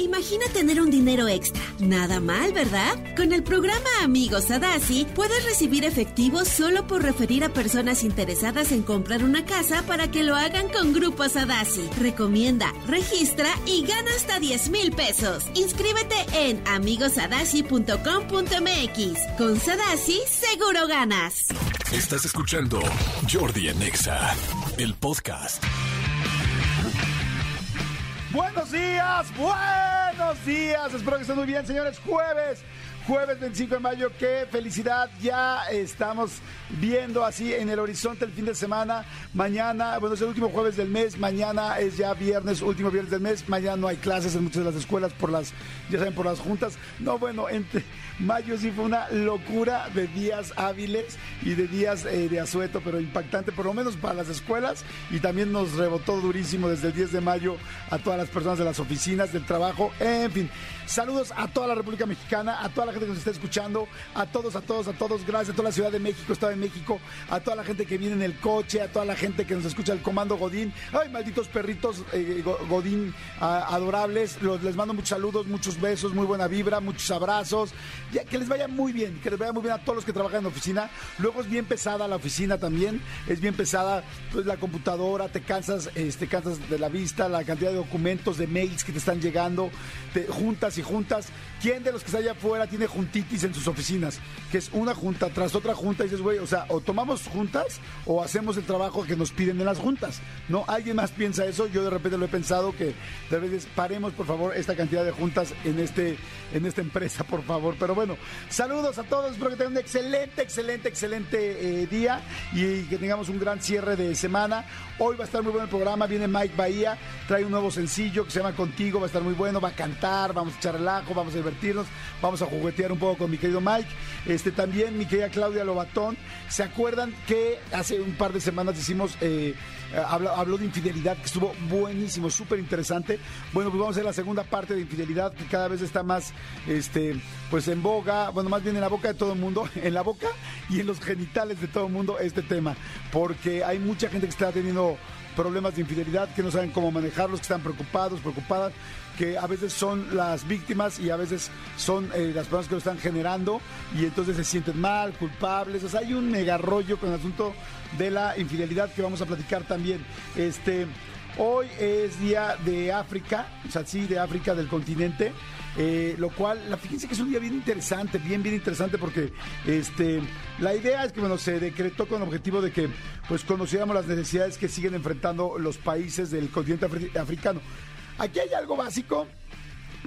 [0.00, 1.60] Imagina tener un dinero extra.
[1.78, 2.96] Nada mal, ¿verdad?
[3.16, 8.82] Con el programa Amigos Sadasi puedes recibir efectivo solo por referir a personas interesadas en
[8.82, 11.86] comprar una casa para que lo hagan con Grupo Sadasi.
[12.00, 15.44] Recomienda, registra y gana hasta 10 mil pesos.
[15.54, 19.36] Inscríbete en amigosadasi.com.mx.
[19.36, 21.48] Con Sadasi seguro ganas.
[21.92, 22.80] Estás escuchando
[23.30, 24.34] Jordi Anexa,
[24.78, 25.62] el podcast.
[28.32, 30.94] Buenos días, buenos días.
[30.94, 31.98] Espero que estén muy bien, señores.
[31.98, 32.62] Jueves,
[33.04, 34.12] jueves 25 de mayo.
[34.20, 35.10] Qué felicidad.
[35.20, 39.04] Ya estamos viendo así en el horizonte el fin de semana.
[39.34, 41.18] Mañana, bueno, es el último jueves del mes.
[41.18, 43.48] Mañana es ya viernes, último viernes del mes.
[43.48, 45.52] Mañana no hay clases en muchas de las escuelas por las,
[45.90, 46.74] ya saben, por las juntas.
[47.00, 47.82] No, bueno, entre
[48.20, 53.00] mayo sí fue una locura de días hábiles y de días eh, de asueto, pero
[53.00, 54.84] impactante, por lo menos para las escuelas.
[55.10, 57.56] Y también nos rebotó durísimo desde el 10 de mayo
[57.90, 60.50] a todas las personas de las oficinas, del trabajo, en fin.
[60.86, 64.26] Saludos a toda la República Mexicana, a toda la gente que nos está escuchando, a
[64.26, 65.24] todos, a todos, a todos.
[65.24, 66.98] Gracias a toda la Ciudad de México, Estado de México,
[67.30, 69.64] a toda la gente que viene en el coche, a toda la gente que nos
[69.64, 70.72] escucha el Comando Godín.
[70.92, 74.38] Ay, malditos perritos eh, Go- Godín adorables.
[74.42, 77.72] Les mando muchos saludos, muchos besos, muy buena vibra, muchos abrazos.
[78.12, 80.12] Ya, que les vaya muy bien, que les vaya muy bien a todos los que
[80.12, 80.90] trabajan en la oficina.
[81.18, 84.02] Luego es bien pesada la oficina también, es bien pesada
[84.32, 88.46] pues, la computadora, te cansas, este, cansas de la vista, la cantidad de documentos, de
[88.46, 89.70] mails que te están llegando,
[90.12, 91.28] te juntas y juntas.
[91.60, 94.18] ¿Quién de los que está allá afuera tiene juntitis en sus oficinas?
[94.50, 97.80] Que es una junta tras otra junta y dices, güey, o sea, o tomamos juntas
[98.06, 100.20] o hacemos el trabajo que nos piden en las juntas.
[100.48, 100.64] ¿No?
[100.68, 101.66] ¿Alguien más piensa eso?
[101.66, 102.94] Yo de repente lo he pensado que
[103.28, 106.16] de veces paremos, por favor, esta cantidad de juntas en, este,
[106.54, 107.76] en esta empresa, por favor.
[107.78, 108.16] Pero bueno,
[108.48, 112.22] saludos a todos, espero que tengan un excelente, excelente, excelente eh, día
[112.54, 114.64] y que tengamos un gran cierre de semana.
[114.98, 116.96] Hoy va a estar muy bueno el programa, viene Mike Bahía,
[117.28, 119.74] trae un nuevo sencillo que se llama Contigo, va a estar muy bueno, va a
[119.74, 121.38] cantar, vamos a echar relajo, vamos a
[122.20, 123.88] vamos a juguetear un poco con mi querido Mike.
[124.26, 126.16] Este también mi querida Claudia Lobatón.
[126.48, 129.54] ¿Se acuerdan que hace un par de semanas hicimos eh,
[129.92, 133.18] eh, habló, habló de infidelidad, que estuvo buenísimo, súper interesante.
[133.52, 136.32] Bueno, pues vamos a hacer la segunda parte de infidelidad, que cada vez está más,
[136.68, 137.20] este,
[137.50, 140.02] pues en boga, bueno, más bien en la boca de todo el mundo, en la
[140.02, 140.28] boca
[140.68, 142.76] y en los genitales de todo el mundo este tema,
[143.12, 144.96] porque hay mucha gente que está teniendo
[145.36, 148.72] problemas de infidelidad, que no saben cómo manejarlos, que están preocupados, preocupadas,
[149.18, 152.78] que a veces son las víctimas y a veces son eh, las personas que lo
[152.78, 153.60] están generando
[153.98, 155.84] y entonces se sienten mal, culpables.
[155.84, 157.52] O sea, hay un mega con el asunto
[157.98, 160.04] de la infidelidad que vamos a platicar también.
[160.36, 160.86] Este,
[161.38, 165.32] hoy es día de África, o sea, sí, de África del continente.
[165.82, 169.32] Eh, lo cual, la, fíjense que es un día bien interesante, bien, bien interesante porque
[169.66, 170.20] este,
[170.58, 172.88] la idea es que bueno, se decretó con el objetivo de que
[173.28, 177.62] pues conociéramos las necesidades que siguen enfrentando los países del continente afri- africano.
[178.18, 179.26] Aquí hay algo básico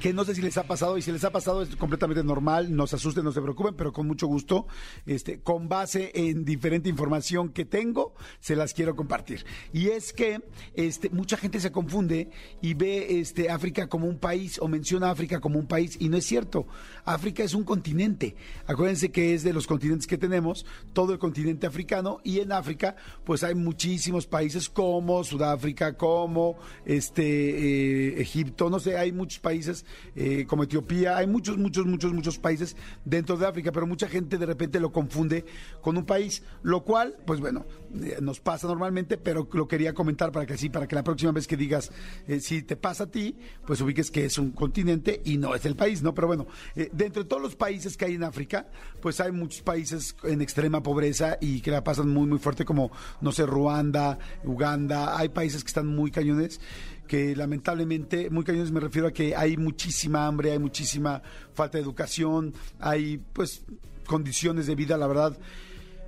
[0.04, 2.76] que no sé si les ha pasado y si les ha pasado es completamente normal,
[2.76, 4.68] no se asusten, no se preocupen, pero con mucho gusto,
[5.06, 9.46] este, con base en diferente información que tengo, se las quiero compartir.
[9.72, 10.44] Y es que
[10.74, 12.32] este, mucha gente se confunde
[12.62, 16.18] y ve este, África como un país o menciona África como un país y no
[16.18, 16.68] es cierto.
[17.06, 18.36] África es un continente.
[18.68, 22.96] Acuérdense que es de los continentes que tenemos, todo el continente africano y en África
[23.24, 29.86] pues hay muchísimos países como Sudáfrica, como este eh, Egipto, no sé, hay muchos países
[30.16, 32.76] eh, como Etiopía, hay muchos, muchos, muchos, muchos países
[33.06, 35.46] dentro de África, pero mucha gente de repente lo confunde
[35.82, 37.66] con un país, lo cual, pues bueno,
[38.02, 41.32] eh, nos pasa normalmente, pero lo quería comentar para que así, para que la próxima
[41.32, 41.92] vez que digas,
[42.28, 43.36] eh, si te pasa a ti,
[43.66, 46.14] pues ubiques que es un continente y no es el país, ¿no?
[46.14, 46.48] Pero bueno,
[46.94, 48.68] dentro de todos los países que hay en África,
[49.02, 52.92] pues hay muchos países en extrema pobreza y que la pasan muy, muy fuerte, como,
[53.22, 56.60] no sé, Ruanda, Uganda, hay países que están muy cañones
[57.08, 61.22] que lamentablemente, muy cañones me refiero a que hay muchísima hambre, hay muchísima
[61.54, 63.66] falta de educación, hay pues
[64.06, 65.38] condiciones de vida, la verdad,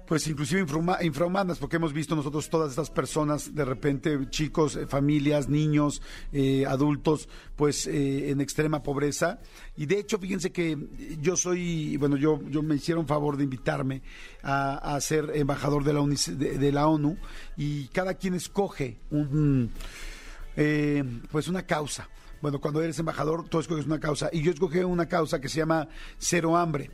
[0.08, 4.86] pues inclusive infrahuma- infrahumanas, porque hemos visto nosotros todas estas personas, de repente chicos, eh,
[4.88, 6.02] familias, niños,
[6.32, 9.40] eh, adultos, pues eh, en extrema pobreza.
[9.76, 10.78] Y de hecho, fíjense que
[11.20, 14.02] yo soy, bueno, yo, yo me hicieron favor de invitarme
[14.44, 17.18] a, a ser embajador de la, UNICE- de- la ONU
[17.58, 19.72] y cada quien escoge un
[21.32, 22.08] pues una causa.
[22.41, 24.29] Bueno, cuando eres embajador, tú escoges una causa.
[24.32, 25.88] Y yo escogí una causa que se llama
[26.18, 26.91] Cero Hambre.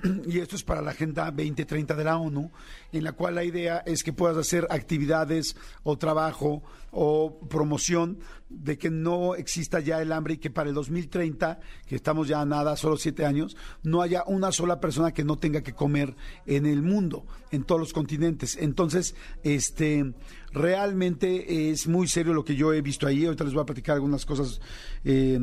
[0.26, 2.50] y esto es para la Agenda 2030 de la ONU,
[2.92, 6.62] en la cual la idea es que puedas hacer actividades o trabajo
[6.92, 8.18] o promoción
[8.50, 12.42] de que no exista ya el hambre y que para el 2030, que estamos ya
[12.42, 16.14] a nada, solo siete años, no haya una sola persona que no tenga que comer
[16.46, 18.58] en el mundo, en todos los continentes.
[18.60, 20.12] Entonces, este,
[20.52, 23.24] realmente es muy serio lo que yo he visto ahí.
[23.24, 24.60] Ahorita les voy a platicar algunas cosas
[25.04, 25.40] eh,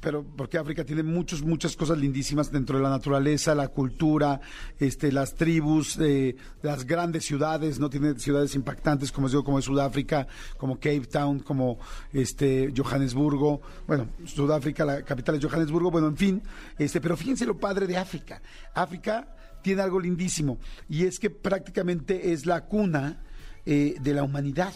[0.00, 4.40] pero porque África tiene muchos, muchas cosas lindísimas dentro de la naturaleza, la cultura,
[4.78, 10.26] este, las tribus, eh, las grandes ciudades, no tiene ciudades impactantes como digo, como Sudáfrica,
[10.56, 11.78] como Cape Town, como
[12.12, 16.42] este Johannesburgo, bueno, Sudáfrica, la capital es Johannesburgo, bueno, en fin,
[16.78, 18.42] este, pero fíjense lo padre de África.
[18.74, 20.58] África tiene algo lindísimo
[20.88, 23.22] y es que prácticamente es la cuna
[23.64, 24.72] eh, de la humanidad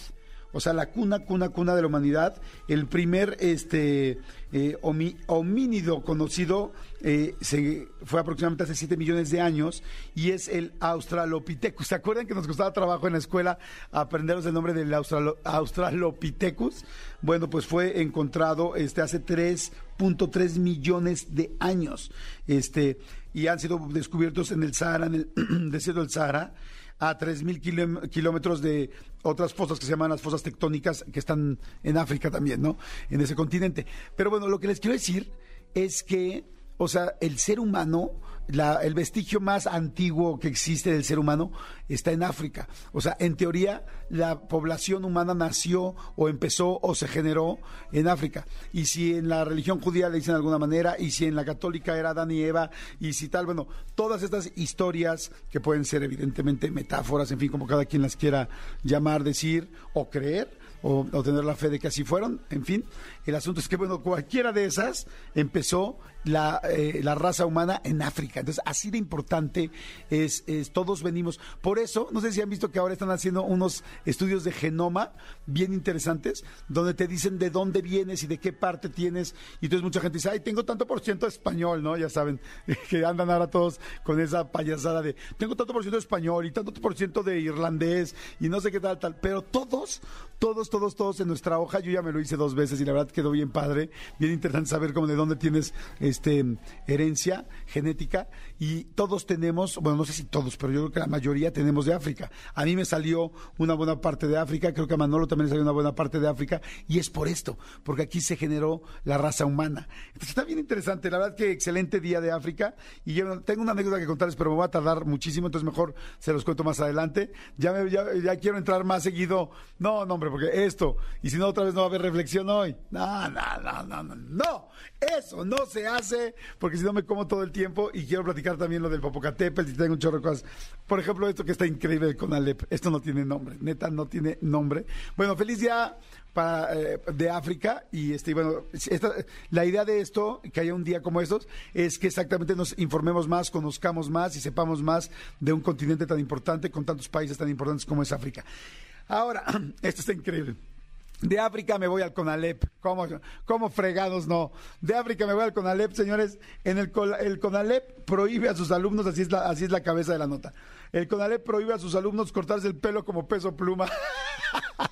[0.57, 4.21] o sea, la cuna, cuna, cuna de la humanidad, el primer este
[4.53, 4.79] eh,
[5.27, 6.73] homínido conocido
[7.09, 9.85] eh, se, fue aproximadamente hace 7 millones de años
[10.17, 11.87] y es el Australopithecus.
[11.87, 13.61] ¿Se acuerdan que nos costaba trabajo en la escuela
[13.93, 16.85] aprenderos el nombre del Australopithecus?
[17.23, 22.11] Bueno, pues fue encontrado este, hace 3.3 millones de años
[22.49, 22.99] este,
[23.33, 25.31] y han sido descubiertos en el Sahara, en el
[25.71, 26.55] desierto del Sahara
[26.99, 28.91] a 3.000 kilómetros de
[29.23, 32.79] otras fosas que se llaman las fosas tectónicas que están en África también, ¿no?
[33.11, 33.87] En ese continente.
[34.17, 35.31] Pero bueno, lo que les quiero decir
[35.73, 38.13] es que, o sea, el ser humano
[38.49, 41.51] el vestigio más antiguo que existe del ser humano
[41.89, 42.69] está en África.
[42.93, 47.59] O sea, en teoría, la población humana nació o empezó o se generó
[47.93, 48.47] en África.
[48.73, 51.45] Y si en la religión judía le dicen de alguna manera, y si en la
[51.45, 52.71] católica era Adán y Eva,
[53.01, 57.67] y si tal, bueno, todas estas historias que pueden ser evidentemente metáforas, en fin, como
[57.67, 58.49] cada quien las quiera
[58.85, 62.85] llamar, decir o creer, o, tener la fe de que así fueron, en fin.
[63.27, 68.03] El asunto es que, bueno, cualquiera de esas empezó la, eh, la raza humana en
[68.03, 68.41] África.
[68.41, 69.71] Entonces, así de importante
[70.11, 71.41] es, es, todos venimos.
[71.61, 75.13] Por eso, no sé si han visto que ahora están haciendo unos estudios de genoma
[75.47, 79.35] bien interesantes, donde te dicen de dónde vienes y de qué parte tienes.
[79.61, 81.97] Y entonces mucha gente dice, ay, tengo tanto por ciento español, ¿no?
[81.97, 82.41] Ya saben,
[82.91, 86.73] que andan ahora todos con esa payasada de, tengo tanto por ciento español y tanto
[86.73, 89.17] por ciento de irlandés y no sé qué tal, tal.
[89.17, 90.01] Pero todos,
[90.39, 92.93] todos, todos, todos en nuestra hoja, yo ya me lo hice dos veces y la
[92.93, 96.45] verdad quedó bien padre, bien interesante saber cómo de dónde tienes este,
[96.87, 98.29] herencia genética
[98.59, 101.87] y todos tenemos, bueno, no sé si todos, pero yo creo que la mayoría tenemos
[101.87, 102.31] de África.
[102.55, 105.51] A mí me salió una buena parte de África, creo que a Manolo también le
[105.51, 109.17] salió una buena parte de África y es por esto, porque aquí se generó la
[109.17, 109.89] raza humana.
[110.09, 112.77] Entonces está bien interesante, la verdad que excelente día de África
[113.07, 115.95] y yo tengo una anécdota que contarles, pero me va a tardar muchísimo, entonces mejor
[116.19, 117.33] se los cuento más adelante.
[117.57, 119.51] Ya, me, ya, quiero entrar más seguido.
[119.79, 122.49] No, no, hombre, porque esto, y si no, otra vez no va a haber reflexión
[122.51, 122.77] hoy.
[122.91, 124.69] No, no, no, no, no, no.
[125.01, 128.57] Eso no se hace porque si no me como todo el tiempo y quiero platicar
[128.57, 130.45] también lo del Popocatépetl y tengo un chorro de cosas.
[130.87, 132.65] Por ejemplo, esto que está increíble con Alep.
[132.71, 134.87] Esto no tiene nombre, neta, no tiene nombre.
[135.17, 135.97] Bueno, feliz día
[136.33, 138.65] para, eh, de África y este bueno
[139.51, 143.27] la idea de esto que haya un día como estos es que exactamente nos informemos
[143.27, 145.11] más conozcamos más y sepamos más
[145.41, 148.45] de un continente tan importante con tantos países tan importantes como es África
[149.09, 149.45] ahora
[149.81, 150.57] esto está increíble
[151.21, 152.65] de África me voy al CONALEP.
[152.81, 153.07] ¿Cómo,
[153.45, 154.53] ¿Cómo, fregados no?
[154.81, 156.39] De África me voy al CONALEP, señores.
[156.65, 160.13] En el, el CONALEP prohíbe a sus alumnos, así es, la, así es la cabeza
[160.13, 160.53] de la nota.
[160.93, 163.87] El CONALEP prohíbe a sus alumnos cortarse el pelo como peso pluma.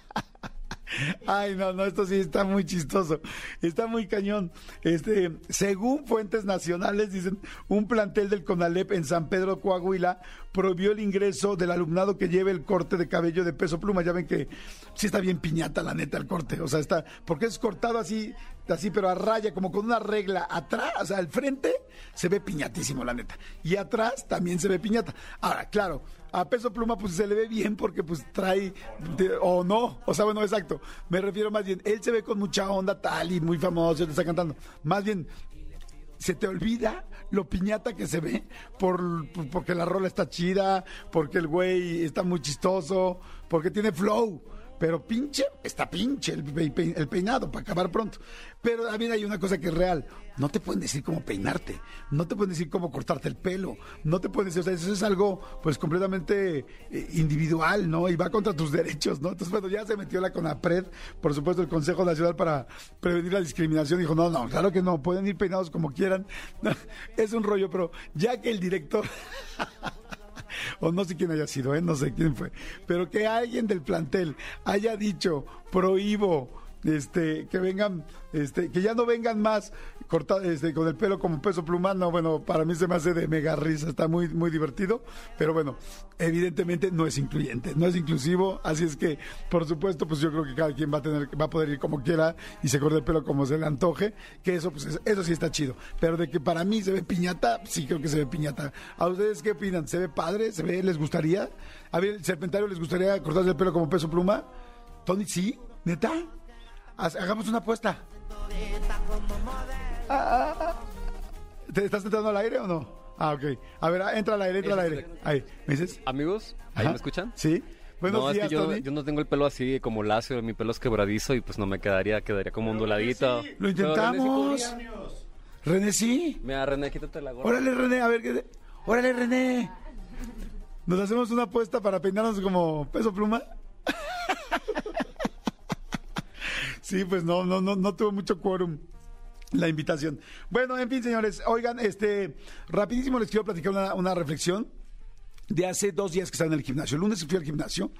[1.26, 3.20] Ay, no, no, esto sí está muy chistoso.
[3.62, 4.52] Está muy cañón.
[4.82, 7.38] Este, según fuentes nacionales, dicen,
[7.68, 10.20] un plantel del CONALEP en San Pedro, Coahuila,
[10.52, 14.02] prohibió el ingreso del alumnado que lleve el corte de cabello de peso pluma.
[14.02, 14.48] Ya ven que
[14.94, 16.60] sí está bien piñata, la neta, el corte.
[16.60, 18.34] O sea, está, porque es cortado así,
[18.68, 20.46] así, pero a raya, como con una regla.
[20.50, 21.72] Atrás, o sea, al frente
[22.14, 23.36] se ve piñatísimo, la neta.
[23.62, 25.14] Y atrás también se ve piñata.
[25.40, 26.02] Ahora, claro
[26.34, 28.74] a Peso Pluma pues se le ve bien porque pues trae,
[29.40, 32.68] o no, o sea, bueno, exacto, me refiero más bien, él se ve con mucha
[32.70, 35.28] onda tal y muy famoso, te está cantando, más bien,
[36.18, 38.44] se te olvida lo piñata que se ve
[38.78, 44.42] por, porque la rola está chida, porque el güey está muy chistoso, porque tiene flow.
[44.78, 48.18] Pero pinche, está pinche el, peinado para acabar pronto.
[48.60, 50.06] Pero también hay una cosa que es real.
[50.36, 54.20] No te pueden decir cómo peinarte, no te pueden decir cómo cortarte el pelo, no
[54.20, 58.08] te pueden decir, o sea, eso es algo pues completamente eh, individual, ¿no?
[58.08, 59.28] Y va contra tus derechos, ¿no?
[59.28, 60.86] Entonces, bueno, ya se metió la CONAPRED,
[61.20, 62.66] por supuesto, el Consejo Nacional para
[62.98, 66.26] Prevenir la Discriminación dijo, no, no, claro que no, pueden ir peinados como quieran.
[67.16, 69.04] es un rollo, pero ya que el director...
[70.80, 71.82] o no sé quién haya sido, ¿eh?
[71.82, 72.52] no sé quién fue,
[72.86, 79.06] pero que alguien del plantel haya dicho, prohíbo este, que vengan, este, que ya no
[79.06, 79.72] vengan más
[80.06, 83.26] cortados, este, con el pelo como peso plumano, bueno, para mí se me hace de
[83.26, 85.02] mega risa, está muy, muy divertido,
[85.38, 85.76] pero bueno,
[86.18, 89.18] evidentemente no es incluyente, no es inclusivo, así es que,
[89.50, 91.78] por supuesto, pues yo creo que cada quien va a tener, va a poder ir
[91.78, 95.24] como quiera y se corte el pelo como se le antoje, que eso, pues eso
[95.24, 98.18] sí está chido, pero de que para mí se ve piñata, sí creo que se
[98.18, 98.72] ve piñata.
[98.98, 99.88] ¿A ustedes qué opinan?
[99.88, 100.52] ¿Se ve padre?
[100.52, 100.82] ¿Se ve?
[100.82, 101.48] ¿Les gustaría?
[101.90, 104.44] ¿A ver, el serpentario les gustaría cortarse el pelo como peso pluma?
[105.04, 106.12] Tony, sí, neta
[106.96, 107.98] hagamos una apuesta.
[111.72, 113.04] ¿Te estás entrando al aire o no?
[113.18, 113.58] Ah, ok.
[113.80, 115.06] A ver, entra al aire, entra al aire.
[115.24, 116.00] Ahí, ¿me dices?
[116.04, 116.90] Amigos, ¿ahí Ajá.
[116.90, 117.32] me escuchan?
[117.34, 117.62] Sí.
[118.00, 118.82] Buenos no, días, es que yo, Tony.
[118.82, 121.66] yo no tengo el pelo así como lacio, mi pelo es quebradizo y pues no
[121.66, 123.42] me quedaría, quedaría como onduladito.
[123.58, 124.76] Lo intentamos.
[125.64, 126.38] René, sí.
[126.42, 127.48] Mira, René, quítate la gorra.
[127.48, 128.44] Órale, René, a ver qué.
[128.84, 129.70] Órale, René.
[130.86, 133.42] ¿Nos hacemos una apuesta para peinarnos como peso pluma?
[136.84, 138.78] sí, pues no, no, no, no tuvo mucho quórum
[139.52, 140.20] la invitación.
[140.50, 142.36] Bueno, en fin, señores, oigan, este,
[142.68, 144.68] rapidísimo les quiero platicar una, reflexión
[145.48, 146.96] de hace dos días que estaba en el gimnasio.
[146.96, 147.90] El lunes fui al gimnasio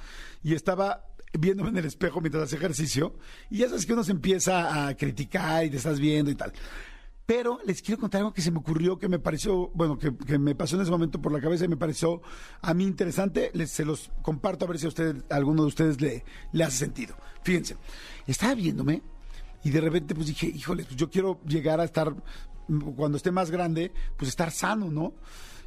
[0.42, 3.16] y estaba viéndome en el espejo mientras hacía ejercicio
[3.50, 6.52] y ya sabes que uno se empieza a criticar y te estás viendo y tal.
[7.26, 10.54] Pero les quiero contar algo que se me ocurrió, que me pareció, bueno, que, me
[10.54, 12.20] pasó en ese momento por la cabeza y me pareció
[12.60, 13.50] a mí interesante.
[13.54, 16.22] Les, se los comparto a ver si a ustedes, a alguno de ustedes le,
[16.52, 17.16] le hace sentido.
[17.42, 17.76] Fíjense,
[18.32, 19.02] estaba viéndome
[19.62, 22.14] y de repente pues dije, híjole, pues yo quiero llegar a estar,
[22.96, 25.14] cuando esté más grande, pues estar sano, ¿no?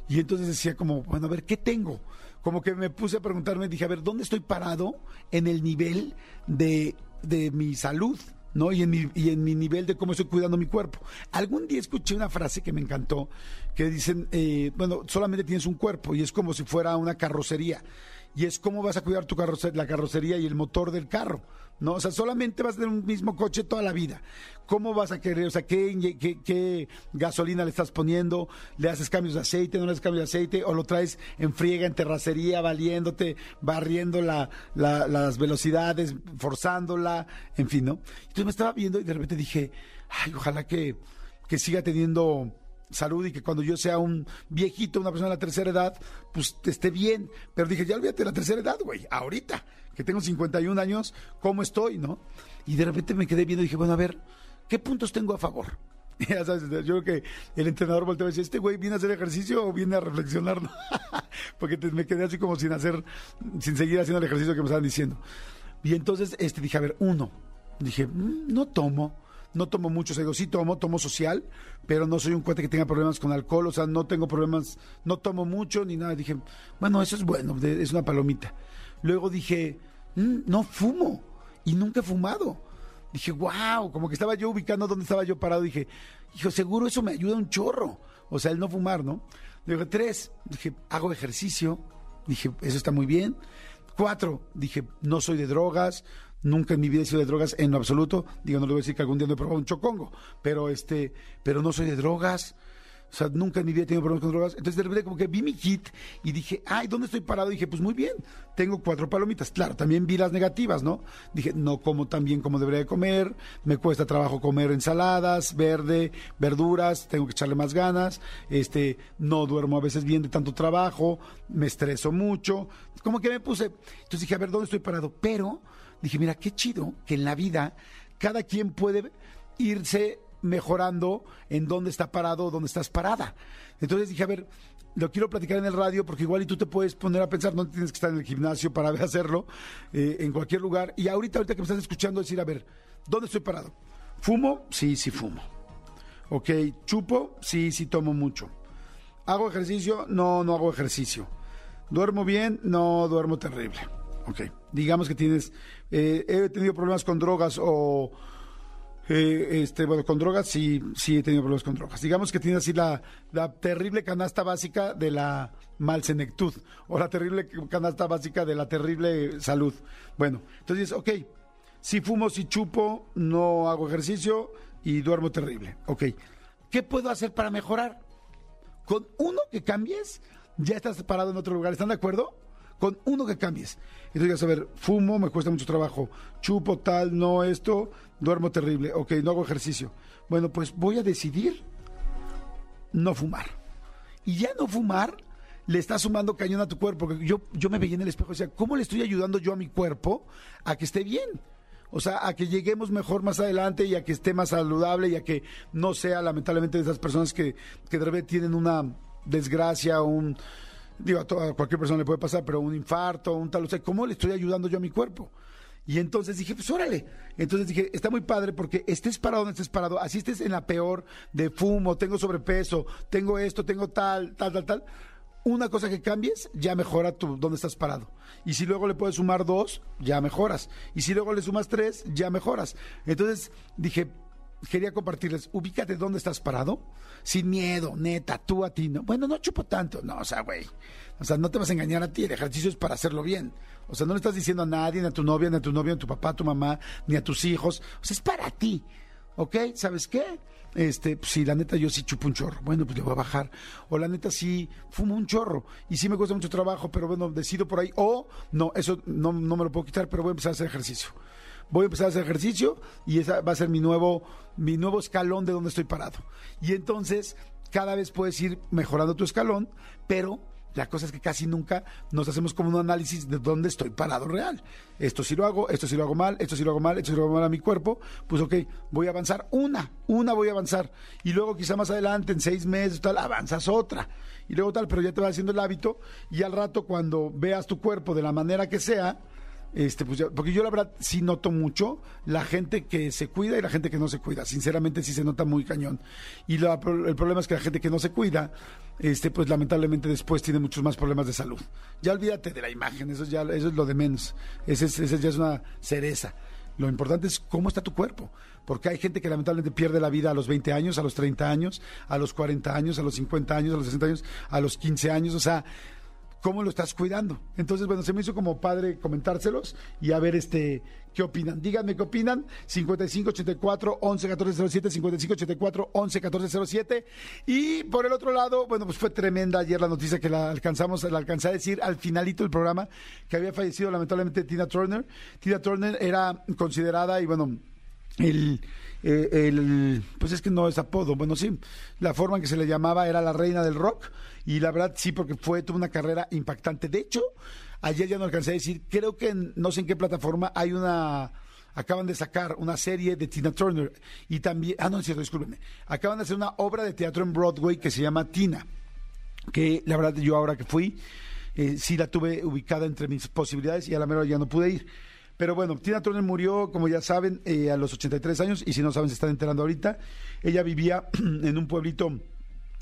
[0.08, 2.00] Y entonces decía como, bueno, a ver, ¿qué tengo?
[2.40, 4.94] Como que me puse a preguntarme, dije, a ver, ¿dónde estoy parado
[5.30, 6.14] en el nivel
[6.46, 8.18] de, de mi salud?
[8.54, 8.72] ¿no?
[8.72, 11.00] Y en, mi, y en mi nivel de cómo estoy cuidando mi cuerpo.
[11.32, 13.28] Algún día escuché una frase que me encantó,
[13.74, 17.82] que dicen, eh, bueno, solamente tienes un cuerpo y es como si fuera una carrocería.
[18.34, 21.42] Y es cómo vas a cuidar tu carrocería, la carrocería y el motor del carro,
[21.80, 21.92] ¿no?
[21.94, 24.22] O sea, solamente vas a tener un mismo coche toda la vida.
[24.66, 28.48] ¿Cómo vas a querer, o sea, qué, gasolina le estás poniendo?
[28.76, 30.64] ¿Le haces cambios de aceite, no le haces cambios de aceite?
[30.64, 37.68] ¿O lo traes en friega, en terracería, valiéndote, barriendo la, la- las velocidades, forzándola, en
[37.68, 37.92] fin, ¿no?
[38.22, 39.70] Entonces me estaba viendo y de repente dije,
[40.10, 40.96] ay, ojalá que,
[41.48, 42.52] que siga teniendo
[42.90, 45.94] salud y que cuando yo sea un viejito, una persona de la tercera edad,
[46.32, 47.30] pues esté bien.
[47.54, 49.64] Pero dije, ya olvídate de la tercera edad, güey, ahorita,
[49.94, 52.18] que tengo 51 años, ¿cómo estoy, no?
[52.66, 54.18] Y de repente me quedé viendo y dije, bueno, a ver,
[54.68, 55.78] ¿qué puntos tengo a favor?
[56.28, 57.22] Ya sabes, yo creo que
[57.54, 60.60] el entrenador volteó a decir, ¿este güey viene a hacer ejercicio o viene a reflexionar?
[60.60, 60.68] no?"
[61.60, 63.04] Porque te- me quedé así como sin hacer,
[63.60, 65.16] sin seguir haciendo el ejercicio que me estaban diciendo.
[65.84, 67.30] Y entonces este, dije, a ver, uno,
[67.78, 69.14] dije, "Mm, no tomo,
[69.54, 71.44] no tomo mucho, o sea, digo, sí tomo, tomo social,
[71.86, 74.78] pero no soy un cuate que tenga problemas con alcohol, o sea, no tengo problemas,
[75.04, 76.14] no tomo mucho ni nada.
[76.14, 76.36] Dije,
[76.80, 78.54] bueno, eso es bueno, es una palomita.
[79.02, 79.78] Luego dije,
[80.16, 81.22] "Mm, no fumo
[81.64, 82.60] y nunca he fumado.
[83.12, 85.62] Dije, wow, como que estaba yo ubicando dónde estaba yo parado.
[85.62, 85.88] Dije,
[86.34, 87.98] hijo, seguro eso me ayuda un chorro.
[88.30, 89.22] O sea, el no fumar, ¿no?
[89.64, 91.78] Dije, tres, dije, hago ejercicio.
[92.26, 93.34] Dije, eso está muy bien.
[93.96, 96.04] Cuatro, dije, no soy de drogas.
[96.42, 98.24] Nunca en mi vida he sido de drogas en lo absoluto.
[98.44, 100.68] Digo, no le voy a decir que algún día no he probado un chocongo, pero
[100.68, 102.54] este, pero no soy de drogas.
[103.10, 104.52] O sea, nunca en mi vida he tenido problemas con drogas.
[104.52, 105.88] Entonces, de repente, como que vi mi kit
[106.22, 107.48] y dije, ay, ¿dónde estoy parado?
[107.48, 108.12] Dije, pues muy bien,
[108.54, 109.50] tengo cuatro palomitas.
[109.50, 111.02] Claro, también vi las negativas, ¿no?
[111.32, 116.12] Dije, no como tan bien como debería de comer, me cuesta trabajo comer ensaladas, verde,
[116.38, 121.18] verduras, tengo que echarle más ganas, este, no duermo a veces bien de tanto trabajo,
[121.48, 122.68] me estreso mucho.
[123.02, 125.14] Como que me puse, entonces dije, a ver, ¿dónde estoy parado?
[125.18, 125.62] Pero
[126.02, 127.74] dije, mira, qué chido que en la vida
[128.18, 129.12] cada quien puede
[129.58, 133.34] irse mejorando en dónde está parado o dónde estás parada.
[133.80, 134.46] Entonces dije, a ver,
[134.94, 137.54] lo quiero platicar en el radio porque igual y tú te puedes poner a pensar,
[137.54, 139.46] no tienes que estar en el gimnasio para hacerlo,
[139.92, 140.94] eh, en cualquier lugar.
[140.96, 142.66] Y ahorita, ahorita que me estás escuchando, decir, a ver,
[143.06, 143.72] ¿dónde estoy parado?
[144.20, 144.66] ¿Fumo?
[144.70, 145.40] Sí, sí fumo.
[146.30, 146.50] Ok,
[146.84, 147.36] ¿chupo?
[147.40, 148.50] Sí, sí tomo mucho.
[149.26, 150.06] ¿Hago ejercicio?
[150.08, 151.26] No, no hago ejercicio.
[151.90, 152.60] ¿Duermo bien?
[152.62, 153.78] No, duermo terrible.
[154.28, 154.42] Ok,
[154.72, 155.52] digamos que tienes,
[155.90, 158.12] eh, he tenido problemas con drogas o,
[159.08, 162.02] eh, este, bueno, con drogas sí, sí he tenido problemas con drogas.
[162.02, 163.00] Digamos que tienes así la,
[163.32, 166.52] la terrible canasta básica de la malsenectud
[166.88, 169.72] o la terrible canasta básica de la terrible salud.
[170.18, 171.08] Bueno, entonces, ok,
[171.80, 174.52] si fumo, si chupo, no hago ejercicio
[174.84, 175.78] y duermo terrible.
[175.86, 176.04] Ok,
[176.70, 178.00] ¿qué puedo hacer para mejorar?
[178.84, 180.20] Con uno que cambies,
[180.58, 181.72] ya estás parado en otro lugar.
[181.72, 182.47] ¿Están de acuerdo?
[182.78, 183.78] Con uno que cambies.
[184.14, 186.08] Entonces, a ver, fumo, me cuesta mucho trabajo.
[186.40, 188.92] Chupo tal, no esto, duermo terrible.
[188.92, 189.92] Ok, no hago ejercicio.
[190.28, 191.62] Bueno, pues voy a decidir
[192.92, 193.46] no fumar.
[194.24, 195.16] Y ya no fumar
[195.66, 197.12] le está sumando cañón a tu cuerpo.
[197.14, 199.56] Yo, yo me veía en el espejo y decía, ¿cómo le estoy ayudando yo a
[199.56, 200.26] mi cuerpo
[200.64, 201.40] a que esté bien?
[201.90, 205.16] O sea, a que lleguemos mejor más adelante y a que esté más saludable y
[205.16, 205.42] a que
[205.72, 207.54] no sea lamentablemente de esas personas que,
[207.88, 208.94] que de repente tienen una
[209.24, 210.36] desgracia, un,
[210.98, 213.68] digo, a, to- a cualquier persona le puede pasar, pero un infarto, un tal, o
[213.68, 215.30] sea, ¿cómo le estoy ayudando yo a mi cuerpo?
[215.86, 217.06] Y entonces dije, pues órale.
[217.38, 220.66] Entonces dije, está muy padre porque estés parado donde estés parado, así estés en la
[220.66, 224.84] peor de fumo, tengo sobrepeso, tengo esto, tengo tal, tal, tal, tal.
[225.44, 228.10] Una cosa que cambies, ya mejora tu donde estás parado.
[228.44, 230.68] Y si luego le puedes sumar dos, ya mejoras.
[230.94, 232.76] Y si luego le sumas tres, ya mejoras.
[233.06, 234.10] Entonces dije,
[234.70, 236.80] quería compartirles, ubícate dónde estás parado,
[237.22, 239.02] sin miedo, neta, tú a ti, ¿no?
[239.02, 240.66] Bueno, no chupo tanto, no, o sea, güey,
[241.20, 243.52] o sea, no te vas a engañar a ti, el ejercicio es para hacerlo bien.
[243.88, 245.72] O sea, no le estás diciendo a nadie, ni a tu novia, ni a tu
[245.72, 247.82] novio, ni a tu papá, a tu mamá, ni a tus hijos.
[248.00, 248.84] O sea, es para ti.
[249.36, 249.56] ¿Ok?
[249.74, 250.38] ¿Sabes qué?
[250.74, 252.60] Este, pues, sí, la neta yo sí chupo un chorro.
[252.62, 253.50] Bueno, pues le voy a bajar.
[253.88, 255.64] O la neta sí fumo un chorro.
[255.88, 257.90] Y sí me cuesta mucho trabajo, pero bueno, decido por ahí.
[257.96, 260.66] O no, eso no, no me lo puedo quitar, pero voy a empezar a hacer
[260.66, 261.10] ejercicio.
[261.70, 264.22] Voy a empezar a hacer ejercicio y esa va a ser mi nuevo,
[264.56, 266.18] mi nuevo escalón de donde estoy parado.
[266.60, 267.36] Y entonces,
[267.70, 269.68] cada vez puedes ir mejorando tu escalón,
[270.06, 270.40] pero
[270.74, 271.82] la cosa es que casi nunca
[272.12, 274.62] nos hacemos como un análisis de dónde estoy parado real.
[274.98, 277.10] Esto sí lo hago, esto sí lo hago mal, esto sí lo hago mal, esto
[277.10, 277.98] sí lo hago mal a mi cuerpo.
[278.26, 278.54] Pues ok,
[278.90, 280.92] voy a avanzar una, una voy a avanzar.
[281.24, 284.08] Y luego quizá más adelante, en seis meses, tal, avanzas otra.
[284.48, 285.98] Y luego tal, pero ya te va haciendo el hábito.
[286.30, 289.18] Y al rato, cuando veas tu cuerpo de la manera que sea,
[289.74, 293.58] este, pues ya- porque yo la verdad sí noto mucho la gente que se cuida
[293.58, 294.44] y la gente que no se cuida.
[294.44, 296.00] Sinceramente sí se nota muy cañón.
[296.46, 296.74] Y la-
[297.06, 298.52] el problema es que la gente que no se cuida,
[298.98, 301.60] este, pues lamentablemente después tiene muchos más problemas de salud.
[302.02, 304.34] Ya olvídate de la imagen, eso ya, es lo de menos.
[304.66, 306.34] Ese, es- ese ya es una cereza.
[306.78, 308.30] Lo importante es cómo está tu cuerpo.
[308.64, 311.50] Porque hay gente que lamentablemente pierde la vida a los 20 años, a los 30
[311.50, 314.76] años, a los 40 años, a los 50 años, a los 60 años, a los
[314.76, 315.34] 15 años.
[315.34, 315.64] O sea,
[316.42, 317.40] cómo lo estás cuidando.
[317.56, 320.82] Entonces, bueno, se me hizo como padre comentárselos y a ver este
[321.14, 321.60] qué opinan.
[321.60, 322.46] Díganme qué opinan.
[322.66, 327.04] 5584 111407 5584 111407
[327.46, 331.02] y por el otro lado, bueno, pues fue tremenda ayer la noticia que la alcanzamos,
[331.04, 332.88] la alcancé a decir al finalito del programa
[333.28, 335.06] que había fallecido lamentablemente Tina Turner.
[335.40, 337.58] Tina Turner era considerada y bueno,
[338.18, 338.60] el,
[339.02, 341.58] eh, el- pues es que no es apodo, bueno sí,
[342.00, 344.10] la forma en que se le llamaba era la reina del rock
[344.46, 346.88] y la verdad sí porque fue tuvo una carrera impactante.
[346.88, 347.20] De hecho,
[347.80, 350.72] ayer ya no alcancé a decir, creo que en- no sé en qué plataforma hay
[350.72, 351.30] una
[351.74, 353.92] acaban de sacar una serie de Tina Turner
[354.28, 357.32] y también, ah no es cierto, discúlpenme, acaban de hacer una obra de teatro en
[357.32, 358.66] Broadway que se llama Tina
[359.52, 360.98] que la verdad yo ahora que fui,
[361.54, 364.70] eh, sí la tuve ubicada entre mis posibilidades y a la mera ya no pude
[364.70, 364.86] ir.
[365.38, 368.82] Pero bueno, Tina Turner murió, como ya saben, eh, a los 83 años, y si
[368.82, 369.98] no saben, se están enterando ahorita.
[370.42, 372.20] Ella vivía en un pueblito,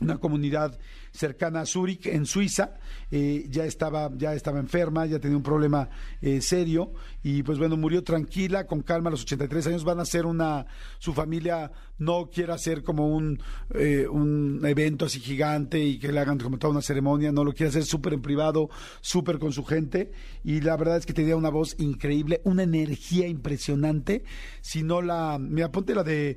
[0.00, 0.78] una comunidad
[1.12, 2.74] cercana a Zúrich, en Suiza.
[3.10, 5.88] Eh, ya, estaba, ya estaba enferma, ya tenía un problema
[6.20, 9.84] eh, serio, y pues bueno, murió tranquila, con calma a los 83 años.
[9.84, 10.66] Van a hacer una,
[10.98, 13.40] su familia no quiere hacer como un,
[13.74, 17.52] eh, un evento así gigante y que le hagan como toda una ceremonia, no lo
[17.52, 18.68] quiere hacer súper en privado,
[19.00, 20.12] súper con su gente
[20.44, 24.24] y la verdad es que tenía una voz increíble, una energía impresionante,
[24.60, 26.36] si no la, mira, ponte la de...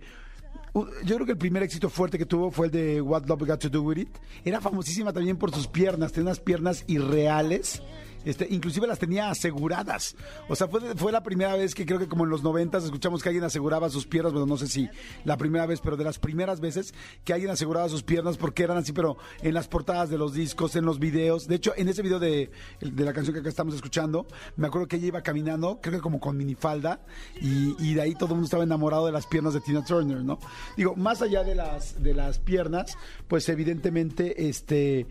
[0.74, 3.60] Yo creo que el primer éxito fuerte que tuvo fue el de What Love Got
[3.62, 4.18] to Do With It.
[4.46, 7.82] Era famosísima también por sus piernas, tenía unas piernas irreales.
[8.26, 10.16] Este, inclusive las tenía aseguradas.
[10.48, 13.24] O sea, fue, fue la primera vez que creo que como en los noventas escuchamos
[13.24, 14.90] que alguien aseguraba sus piernas, bueno, no sé si
[15.24, 18.78] la primera vez, pero de las primeras veces que alguien aseguraba sus piernas porque eran
[18.78, 21.48] así, pero en las portadas de los discos, en los videos.
[21.48, 22.52] De hecho, en ese video de,
[22.82, 26.02] de la canción que acá estamos escuchando, me acuerdo que ella iba caminando, creo que
[26.02, 27.02] como con minifalda,
[27.42, 30.24] y, y de ahí todo el mundo estaba enamorado de las piernas de Tina Turner,
[30.24, 30.40] ¿no?
[30.76, 35.08] Digo, más allá de las, de las piernas, pues evidentemente, este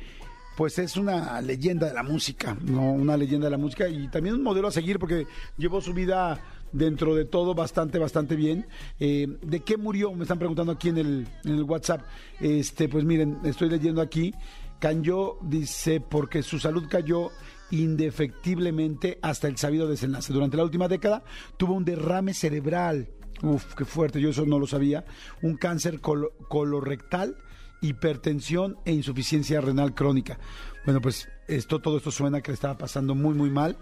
[0.58, 2.90] pues es una leyenda de la música, ¿no?
[2.92, 5.24] Una leyenda de la música y también un modelo a seguir porque
[5.56, 6.40] llevó su vida
[6.72, 8.66] dentro de todo bastante, bastante bien.
[8.98, 10.12] Eh, ¿De qué murió?
[10.14, 12.00] Me están preguntando aquí en el, en el WhatsApp.
[12.40, 14.34] Este, pues miren, estoy leyendo aquí.
[14.80, 17.30] Cayó, dice, porque su salud cayó
[17.70, 20.32] indefectiblemente hasta el sabido desenlace.
[20.32, 21.22] Durante la última década
[21.56, 23.08] tuvo un derrame cerebral.
[23.42, 25.04] Uf, qué fuerte, yo eso no lo sabía.
[25.40, 27.36] Un cáncer colo- colorectal
[27.80, 30.38] hipertensión e insuficiencia renal crónica.
[30.84, 33.76] Bueno, pues esto, todo esto suena que le estaba pasando muy, muy mal.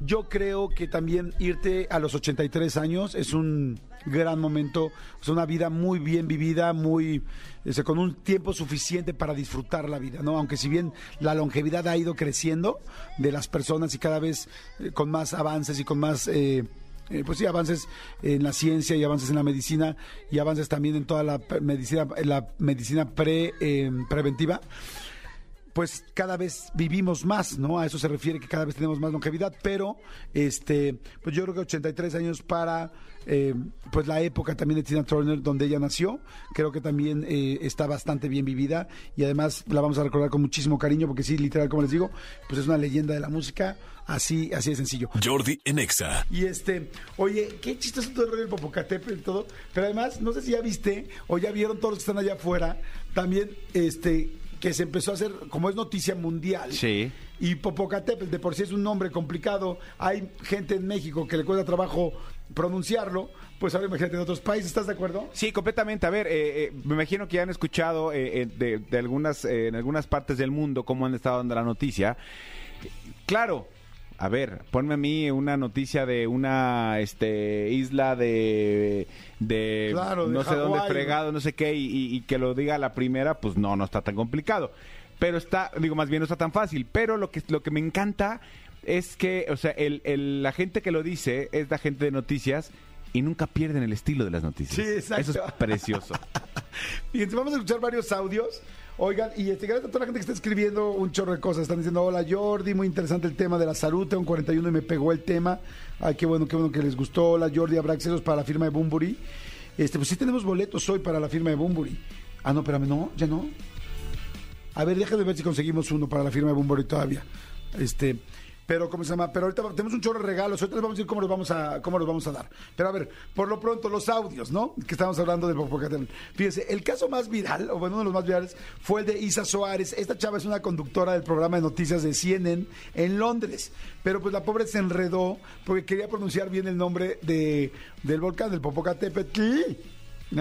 [0.00, 4.90] Yo creo que también irte a los 83 años es un gran momento,
[5.20, 7.22] es una vida muy bien vivida, muy
[7.66, 10.38] este, con un tiempo suficiente para disfrutar la vida, ¿no?
[10.38, 12.80] Aunque si bien la longevidad ha ido creciendo
[13.18, 16.64] de las personas y cada vez eh, con más avances y con más eh,
[17.10, 17.88] eh, pues sí, avances
[18.22, 19.96] en la ciencia y avances en la medicina
[20.30, 24.60] y avances también en toda la medicina, la medicina pre, eh, preventiva,
[25.72, 27.78] pues cada vez vivimos más, ¿no?
[27.78, 29.96] A eso se refiere que cada vez tenemos más longevidad, pero
[30.34, 32.92] este, pues yo creo que 83 años para
[33.32, 33.54] eh,
[33.92, 36.18] pues la época también de Tina Turner donde ella nació,
[36.52, 40.40] creo que también eh, está bastante bien vivida y además la vamos a recordar con
[40.40, 42.10] muchísimo cariño porque sí, literal, como les digo,
[42.48, 45.10] pues es una leyenda de la música, así, así de sencillo.
[45.22, 46.26] Jordi en Exa.
[46.28, 49.46] Y este, oye, qué chistoso todo el rollo del Popocatépetl y todo.
[49.72, 52.34] Pero además, no sé si ya viste o ya vieron todos los que están allá
[52.34, 52.80] afuera,
[53.14, 56.72] también este que se empezó a hacer, como es noticia mundial.
[56.72, 57.12] Sí.
[57.38, 59.78] Y Popocatépetl, de por sí es un nombre complicado.
[59.98, 62.12] Hay gente en México que le cuesta trabajo
[62.54, 65.28] pronunciarlo, pues ahora imagínate en otros países, ¿estás de acuerdo?
[65.32, 66.06] Sí, completamente.
[66.06, 69.44] A ver, eh, eh, me imagino que ya han escuchado eh, eh, de, de algunas,
[69.44, 72.16] eh, en algunas partes del mundo cómo han estado dando la noticia.
[73.26, 73.68] Claro,
[74.18, 79.06] a ver, ponme a mí una noticia de una este, isla de,
[79.38, 82.54] de Claro, de no sé dónde fregado, no sé qué, y, y- y que lo
[82.54, 84.72] diga a la primera, pues no, no está tan complicado.
[85.18, 86.86] Pero está, digo, más bien no está tan fácil.
[86.90, 88.40] Pero lo que, lo que me encanta
[88.84, 92.10] es que, o sea, el, el- la gente que lo dice es la gente de
[92.10, 92.70] noticias
[93.12, 94.74] y nunca pierden el estilo de las noticias.
[94.76, 95.30] Sí, exacto.
[95.32, 96.14] Eso es precioso.
[97.12, 98.60] Fíjense, vamos a escuchar varios audios.
[99.02, 101.62] Oigan, y este, gracias a toda la gente que está escribiendo un chorro de cosas.
[101.62, 104.06] Están diciendo, hola Jordi, muy interesante el tema de la salud.
[104.06, 105.58] Tengo un 41 y me pegó el tema.
[106.00, 107.30] Ay, qué bueno, qué bueno que les gustó.
[107.30, 109.16] Hola Jordi, habrá accesos para la firma de Bumburi.
[109.78, 111.98] Este, pues sí tenemos boletos hoy para la firma de Bumburi.
[112.44, 113.48] Ah, no, espérame, no, ya no.
[114.74, 117.22] A ver, déjame ver si conseguimos uno para la firma de Bumburi todavía.
[117.78, 118.16] Este,
[118.70, 119.32] pero ¿cómo se llama?
[119.32, 121.50] Pero ahorita tenemos un chorro de regalos, ahorita les vamos a decir cómo los vamos
[121.50, 122.48] a, cómo los vamos a dar.
[122.76, 124.76] Pero a ver, por lo pronto, los audios, ¿no?
[124.86, 126.12] Que estamos hablando del Popocatépetl.
[126.36, 129.18] Fíjense, el caso más viral, o bueno, uno de los más virales, fue el de
[129.18, 129.92] Isa Soares.
[129.94, 133.72] Esta chava es una conductora del programa de noticias de CNN en Londres.
[134.04, 137.72] Pero pues la pobre se enredó porque quería pronunciar bien el nombre de,
[138.04, 139.62] del volcán, del Popocatépetl.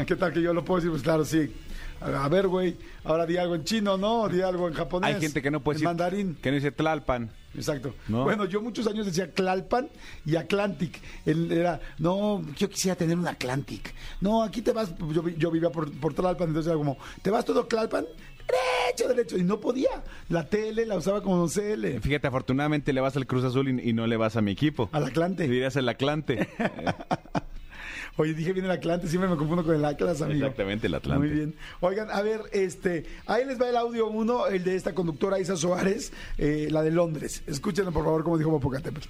[0.06, 0.92] ¿Qué tal que yo lo puedo decir?
[0.92, 1.52] Pues claro, sí.
[2.00, 4.30] A ver, güey, ahora di algo en chino, ¿no?
[4.30, 5.15] Di algo en japonés.
[5.15, 6.36] Hay gente que no puede en decir mandarín.
[6.36, 7.32] que no dice Tlalpan.
[7.56, 7.94] Exacto.
[8.08, 8.24] ¿No?
[8.24, 9.90] Bueno, yo muchos años decía Tlalpan
[10.26, 11.00] y Atlantic.
[11.26, 13.94] Él era, no, yo quisiera tener un Atlantic.
[14.22, 17.30] No, aquí te vas, yo, vi- yo vivía por, por Tlalpan, entonces era como, ¿te
[17.32, 18.06] vas todo Tlalpan?
[18.50, 19.38] Derecho, derecho.
[19.38, 19.90] Y no podía.
[20.30, 22.00] La TL la usaba como CL.
[22.02, 24.90] Fíjate, afortunadamente le vas al Cruz Azul y, y no le vas a mi equipo.
[24.92, 25.44] Al Atlante.
[25.48, 26.50] Dirías el Atlante.
[28.20, 30.46] Oye, dije bien el Atlante, siempre me confundo con el Atlas, amigo.
[30.46, 31.26] Exactamente, el Atlante.
[31.26, 31.56] Muy bien.
[31.80, 35.56] Oigan, a ver, este, ahí les va el audio uno, el de esta conductora Isa
[35.56, 37.44] Soares, eh, la de Londres.
[37.48, 39.08] Escúchenlo, por favor, como dijo Popocatépetl.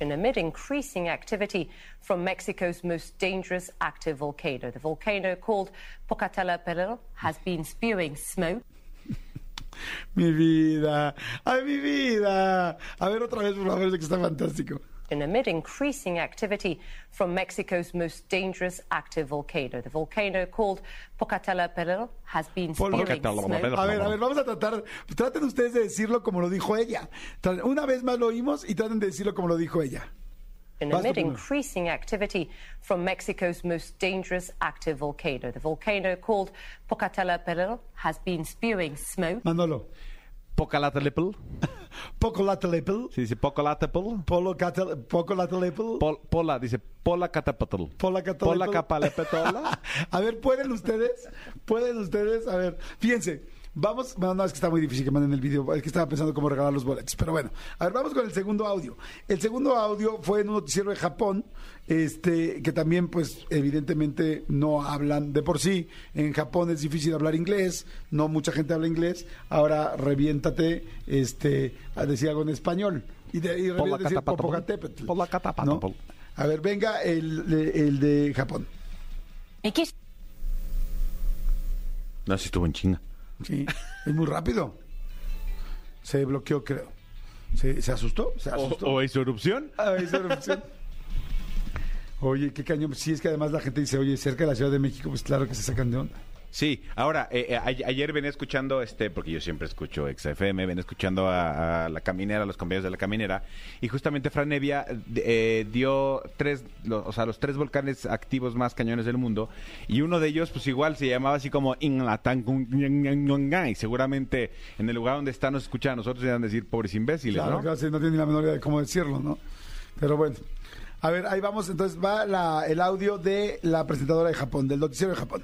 [0.00, 4.72] And amid increasing activity from Mexico's most dangerous active volcano.
[4.72, 5.70] The volcano called
[6.08, 8.64] Pocatello has been spewing smoke.
[10.16, 12.76] Mi vida, ay, mi vida.
[12.98, 14.80] A ver otra vez, por favor, es que está fantástico.
[15.10, 16.78] And amid increasing activity
[17.10, 19.80] from Mexico's most dangerous active volcano.
[19.80, 20.82] The volcano called
[21.18, 23.10] Pocatello Peril has been spewing smoke.
[23.10, 24.84] A ver, a ver, vamos a tratar,
[25.16, 27.08] traten ustedes de decirlo como lo dijo ella.
[27.64, 30.04] Una vez más lo oímos y traten de decirlo como lo dijo ella.
[30.82, 32.48] And amid increasing activity
[32.80, 35.50] from Mexico's most dangerous active volcano.
[35.50, 36.52] The volcano called
[36.88, 39.44] Pocatello has been spewing smoke.
[39.44, 39.86] Manolo.
[40.64, 41.30] Pocalatelepl.
[42.18, 43.08] Poco latelepel.
[43.12, 44.24] Se dice Pocalatelepl.
[44.26, 45.96] Polo catel, poco latelepel.
[45.98, 47.84] Pol- Pola, dice Pola Catapatl.
[47.96, 48.46] Pola catalepel.
[48.58, 49.80] Pola Capalepetola.
[50.10, 51.28] A ver, ¿pueden ustedes?
[51.64, 52.46] ¿Pueden ustedes?
[52.46, 53.42] A ver, fíjense.
[53.72, 56.08] Vamos, bueno, no, es que está muy difícil que manden el video, es que estaba
[56.08, 58.96] pensando cómo regalar los boletos, pero bueno, a ver, vamos con el segundo audio.
[59.28, 61.44] El segundo audio fue en un noticiero de Japón,
[61.90, 65.88] este, que también, pues, evidentemente no hablan de por sí.
[66.14, 69.26] En Japón es difícil hablar inglés, no mucha gente habla inglés.
[69.48, 73.02] Ahora reviéntate, este, a decir algo en español.
[73.32, 74.20] Y, de, y reviéntate decir.
[74.20, 75.04] Popocatépetl.
[75.64, 75.80] ¿no?
[76.36, 78.68] A ver, venga el, el de Japón.
[82.26, 83.00] No, si estuvo en chinga.
[83.42, 83.66] Sí,
[84.06, 84.78] es muy rápido.
[86.02, 86.92] Se bloqueó, creo.
[87.56, 88.32] ¿Se, se asustó?
[88.38, 89.02] ¿Se asustó?
[89.02, 89.72] hizo erupción?
[89.76, 90.62] Ah, la opción.
[92.20, 92.94] Oye, qué cañón.
[92.94, 95.22] Sí, es que además la gente dice, oye, cerca de la Ciudad de México, pues
[95.22, 96.14] claro que se sacan de onda.
[96.52, 100.80] Sí, ahora, eh, eh, a- ayer venía escuchando, este, porque yo siempre escucho XFM, venía
[100.80, 103.44] escuchando a, a la caminera, a los compañeros de la caminera,
[103.80, 108.74] y justamente Fran Evia eh, dio tres, lo- o sea, los tres volcanes activos más
[108.74, 109.48] cañones del mundo,
[109.86, 115.14] y uno de ellos, pues igual se llamaba así como y seguramente en el lugar
[115.16, 117.62] donde están nos escuchan a nosotros y van a decir pobres imbéciles, Claro, ¿no?
[117.62, 119.38] claro, sí, no tiene ni la menor idea de cómo decirlo, ¿no?
[120.00, 120.34] Pero bueno.
[121.01, 121.69] A ver, ahí vamos.
[121.69, 125.43] Entonces va la- el audio de la presentadora de Japón, del noticiero de Japón.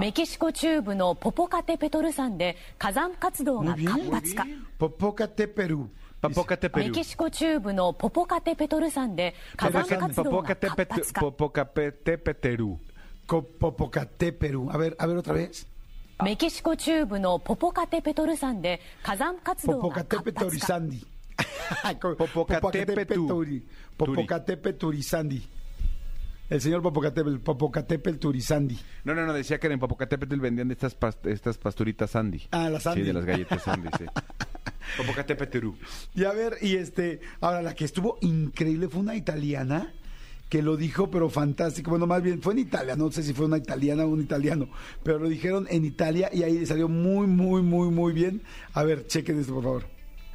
[0.00, 4.46] メキシコ中部のポポカテペトル山で火山活動が活発化
[4.78, 5.88] Popocate, Perú.
[6.22, 6.92] Papócate, メ Perú.
[6.92, 12.76] キシコ中部のポポカテペトル山で火山活動が活発化 Popocatépetl.
[13.26, 14.70] Co- Popocate, Perú.
[14.70, 15.66] A ver, a ver otra vez.
[16.24, 20.90] メキシコ中部のポポカテペトル山で火山活動が Popocate, 活発化 Petorizandi.
[20.90, 21.11] Co- Popocate, Petu-
[23.05, 23.63] Peturi-
[23.97, 25.43] Popocate, Peturizandi.
[26.49, 28.77] El señor Popocatépetl, Popocatépetl Turizandi.
[29.05, 32.43] No, no, no, decía que en Popocatépetl vendían estas, pas- estas pasturitas Sandy.
[32.51, 33.01] Ah, las Sandy.
[33.01, 34.05] Sí, de las galletas Sandy, sí.
[34.97, 35.69] Popocatépetl.
[36.13, 39.93] Y a ver, y este, ahora la que estuvo increíble fue una italiana
[40.49, 41.89] que lo dijo, pero fantástico.
[41.91, 44.69] Bueno, más bien fue en Italia, no sé si fue una italiana o un italiano,
[45.01, 48.43] pero lo dijeron en Italia y ahí salió muy, muy, muy, muy bien.
[48.73, 49.85] A ver, chequen esto, por favor.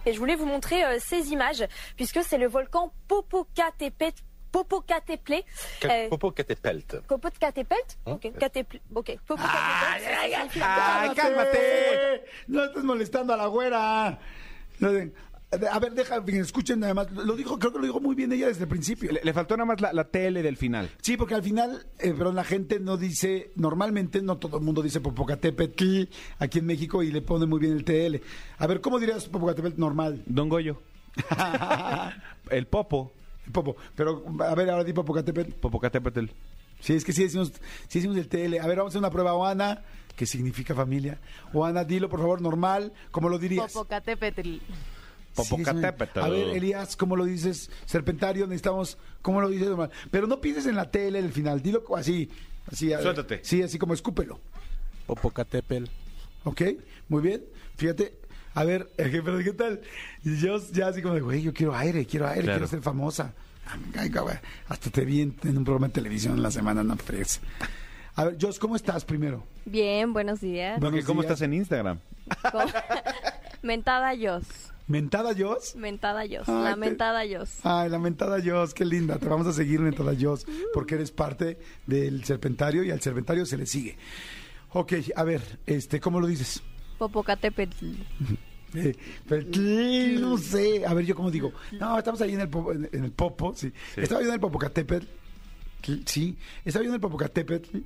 [0.09, 1.67] Et je voulais vous montrer euh, ces images,
[1.97, 4.23] puisque c'est le volcan Popocatépetl.
[4.51, 5.43] Popocatépetl.
[5.85, 7.03] euh, Popocatépetl.
[7.07, 7.77] Popocatépetl.
[8.07, 8.81] Ok, Catépetl.
[8.95, 10.03] Ok, Popocatépetl.
[10.03, 12.25] ça signifie- ¡Ay, cálmate!
[12.49, 14.19] No estés molestando a la güera.
[14.81, 15.13] No, de-
[15.51, 17.11] A ver, deja, escuchen nada más.
[17.11, 19.11] Lo dijo, creo que lo dijo muy bien ella desde el principio.
[19.11, 20.91] Le, le faltó nada más la, la tele del final.
[21.01, 24.83] Sí, porque al final, eh, pero la gente no dice, normalmente no todo el mundo
[24.83, 26.03] dice Popocatépetl
[26.39, 28.23] aquí en México y le pone muy bien el TL.
[28.59, 30.23] A ver, ¿cómo dirías Popocatépetl normal?
[30.27, 30.83] Don Goyo.
[32.51, 33.13] el Popo.
[33.51, 35.53] Popo, pero a ver, ahora di Popocatépetl.
[35.53, 36.27] Popocatépetl.
[36.81, 37.53] Sí, es que sí decimos,
[37.89, 38.59] sí decimos el TL.
[38.61, 39.33] A ver, vamos a hacer una prueba.
[39.33, 39.83] Oana,
[40.15, 41.19] ¿qué significa familia?
[41.55, 43.73] Oana, dilo por favor normal, ¿cómo lo dirías?
[43.73, 44.59] Popocatépetl.
[45.35, 46.19] Popocatépetl.
[46.19, 47.71] Sí, a ver, Elías, ¿cómo lo dices?
[47.87, 49.91] Serpentario, necesitamos, ¿cómo lo dices normal?
[50.11, 52.29] Pero no pienses en la TL en el final, dilo así,
[52.71, 52.93] así.
[52.93, 53.41] a- Suéltate.
[53.45, 54.41] Sí, así como escúpelo.
[55.07, 55.85] Popocatépetl.
[56.45, 56.63] ¿Ok?
[57.09, 57.45] Muy bien.
[57.77, 58.15] Fíjate.
[58.55, 59.81] A ver, eh, pero ¿qué tal?
[60.25, 62.59] Y yo ya así como de, güey, yo quiero aire, quiero aire, Claro.
[62.59, 63.33] quiero ser famosa.
[63.97, 64.35] Ay, güey,
[64.69, 66.97] Hasta te vi en, en un programa de televisión en la semana, no.
[68.15, 69.45] A ver, Jos, ¿cómo estás primero?
[69.67, 70.81] Bien, buenos días.
[70.81, 71.33] Buenos ¿Cómo días.
[71.33, 71.99] estás en Instagram?
[72.51, 72.65] ¿Cómo?
[73.63, 74.45] mentada Jos.
[74.89, 75.77] ¿Mentada Jos?
[75.77, 76.49] Mentada Jos.
[76.49, 77.61] Ay, la mentada Jos.
[77.63, 79.19] Ay, la mentada Jos, qué linda.
[79.19, 83.59] Te vamos a seguir, mentada Jos, porque eres parte del serpentario y al serpentario se
[83.59, 83.99] le sigue.
[84.71, 86.63] Ok, a ver, este, ¿cómo lo dices?
[86.99, 87.87] Popocatépetl.
[88.75, 90.85] Eh, no sé.
[90.85, 91.53] A ver, yo cómo digo.
[91.81, 93.73] No, estamos ahí en el, popo, en, en el Popo, sí.
[93.97, 95.07] Estaba yo en el Popocatépetl.
[96.05, 97.79] Sí, estaba yo en el Popocatépetl.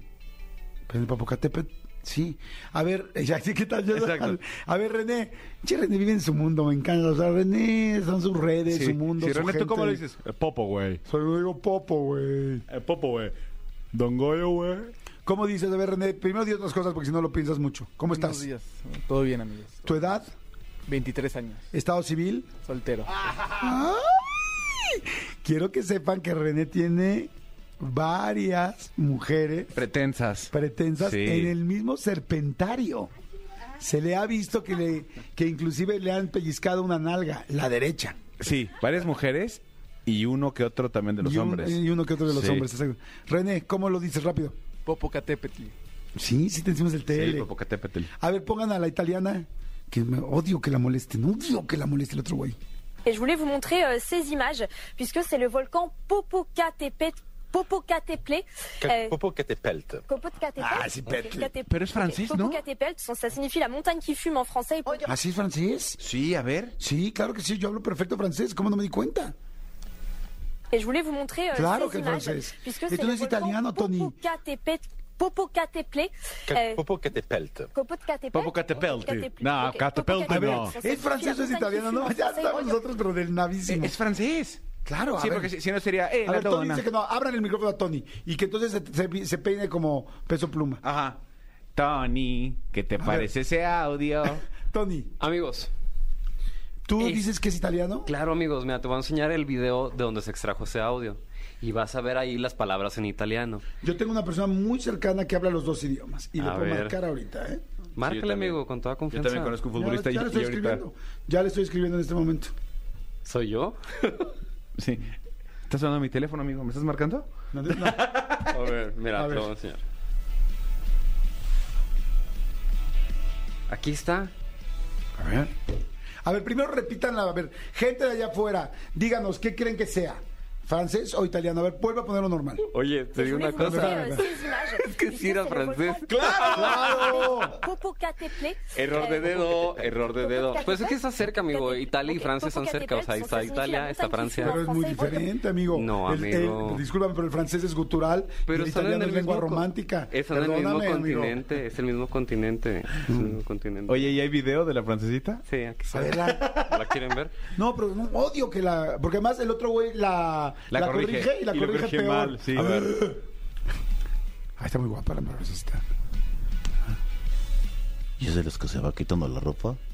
[0.87, 2.37] Pero en el Popocatépetl, sí.
[2.73, 3.85] A ver, ya sí, ¿qué tal?
[3.85, 4.39] Yo- Exacto.
[4.67, 5.31] A ver, René.
[5.65, 7.09] Che, René vive en su mundo, me encanta.
[7.11, 9.27] O sea, René son sus redes, su mundo.
[9.27, 10.05] Sí, su René, ¿tú cómo lo gente.
[10.07, 10.19] dices?
[10.25, 11.01] Eh, Popo, güey.
[11.11, 12.63] Soy yo digo Popo, güey.
[12.69, 13.31] Eh, Popo, güey.
[13.93, 14.79] Don Goyo, güey.
[15.25, 15.71] ¿Cómo dices?
[15.71, 17.87] A ver, René, primero di otras cosas porque si no lo piensas mucho.
[17.97, 18.31] ¿Cómo estás?
[18.39, 18.63] Buenos días.
[19.07, 19.67] Todo bien, amigos.
[19.85, 20.25] ¿Tu edad?
[20.89, 21.59] 23 años.
[21.73, 22.45] ¿Estado civil?
[22.67, 23.05] Soltero.
[23.07, 23.93] ¡Ay!
[25.45, 27.29] Quiero que sepan que René tiene
[27.83, 30.49] varias mujeres Pretensas.
[30.51, 31.19] pretensas Sí.
[31.25, 33.09] en el mismo serpentario.
[33.79, 38.15] Se le ha visto que le que inclusive le han pellizcado una nalga, la derecha.
[38.41, 39.61] Sí, varias mujeres
[40.07, 41.71] y uno que otro también de los y, un- hombres.
[41.71, 42.51] y uno que otro de los Sí.
[42.51, 42.73] hombres.
[42.73, 42.97] exacto.
[43.27, 44.53] René, ¿cómo lo dices rápido?
[44.85, 45.63] Popocatépetl.
[46.17, 47.39] Sí, sí te decimos el Sí, TL.
[47.39, 48.01] Popocatépetl.
[48.21, 49.45] a ver, pongan a la italiana,
[49.91, 52.55] que me odio que la molesten, odio que la moleste el otro güey.
[53.05, 54.65] Et je voulais vous montrer euh, ces images,
[54.97, 57.19] puisque c'est le volcan Popocatépetl.
[57.53, 58.45] Popocatépetl.
[58.85, 60.01] euh, Popocatépetl.
[60.09, 60.67] Popocatépetl.
[60.69, 61.05] Ah, c'est.
[61.05, 61.67] Catépetl.
[61.69, 62.47] Pero es francés, ¿no?
[62.49, 64.79] Popocatépetl, ça signifie la montagne qui fume en français.
[64.81, 65.97] Et ¿Así es francés?
[66.01, 66.73] Sí, a ver.
[66.79, 69.35] Sí, claro que sí, yo hablo perfecto francés, ¿cómo no me di cuenta?
[70.73, 72.55] Et je voulais vous montrer euh, Claro ces que images, francés.
[72.63, 73.99] puisque Et c'est le italiano, Tony.
[73.99, 74.89] Popocatépetl.
[75.19, 76.11] Popocatépetl.
[76.51, 77.69] euh, Popocatépetl.
[77.75, 78.33] Popocatépetl.
[78.33, 79.05] Popocatépetl.
[79.45, 79.73] No,
[80.41, 80.73] ver, no.
[80.83, 81.93] ¿es francés o es italiano?
[81.93, 82.39] No, ya français.
[82.39, 83.85] estamos nosotros, pero del navísimo.
[83.85, 84.63] Es francés.
[84.85, 85.37] Claro, a Sí, ver.
[85.37, 86.09] porque si, si no sería.
[86.13, 86.75] Eh, A la ver, Tony dona.
[86.75, 89.69] dice que no, abran el micrófono a Tony y que entonces se, se- se peine
[89.69, 90.79] como peso pluma.
[90.83, 91.19] Ajá.
[91.75, 94.23] Tony, ¿qué te parece ese audio?
[94.73, 95.71] Tony, Amigos,
[96.87, 97.13] ¿tú Eh.
[97.13, 98.05] dices que es italiano?
[98.05, 101.17] claro amigos, mira, te voy a enseñar el video de donde se extrajo ese audio.
[101.61, 103.61] Y vas a ver ahí las palabras en italiano.
[103.85, 106.65] Yo tengo una persona muy cercana que habla los dos idiomas y le A puedo
[106.67, 106.81] ver.
[106.81, 107.61] marcar ahorita, ¿eh?
[107.95, 108.39] Márcale, también.
[108.51, 109.29] amigo, con toda Yo confianza.
[109.29, 110.69] también conozco un futbolista ya, ya y, le y estoy ahorita.
[110.73, 110.95] escribiendo.
[111.29, 112.49] Ya le estoy escribiendo en este momento.
[113.23, 113.75] ¿Soy yo?
[114.79, 114.99] Sí.
[115.65, 116.63] ¿Estás sonando mi teléfono, amigo?
[116.65, 117.27] ¿Me estás marcando?
[117.53, 117.87] No, no.
[117.87, 119.37] A ver, mira, A te ver.
[119.37, 119.79] lo voy a enseñar.
[123.71, 124.29] Aquí está.
[125.25, 125.49] A ver.
[126.25, 130.15] A ver, primero repitan, a ver, gente de allá afuera, díganos, ¿qué creen que sea?
[130.65, 131.61] ¿Francés o italiano?
[131.61, 132.57] A ver, vuelve a ponerlo normal.
[132.75, 134.07] Oye, te digo voulais una cosa.
[134.89, 135.97] Es que sí era francés.
[136.09, 137.41] ¡Claro!
[138.77, 140.55] Error de Euh, dedo, error de dedo.
[140.65, 141.75] Pues es que está cerca, amigo.
[141.75, 142.97] Italia y Francia están cerca.
[142.97, 144.47] O sea, ahí está Italia, está Francia.
[144.51, 145.79] Pero es muy diferente, amigo.
[145.81, 146.75] No, amigo.
[146.79, 150.09] discúlpame, pero el francés es gutural Pero el italiano en el es lengua romántica.
[150.11, 151.67] Están en el mismo continente.
[151.67, 152.79] Es el mismo continente.
[152.81, 153.93] Es el mismo continente.
[153.93, 155.41] Oye, ¿y hay video de la francesita?
[155.49, 156.17] Sí, aquí A está.
[156.17, 157.31] la- ¿La quieren ver?
[157.57, 158.99] No, pero no, odio que la...
[159.01, 162.05] Porque además el otro güey la, la, corrige, y la corrige peor.
[162.07, 162.57] mal, sí.
[162.57, 163.32] A ver.
[164.63, 165.81] Ahí está muy guapa la francesita.
[168.21, 169.77] ¿Y es de los que se va quitando la ropa?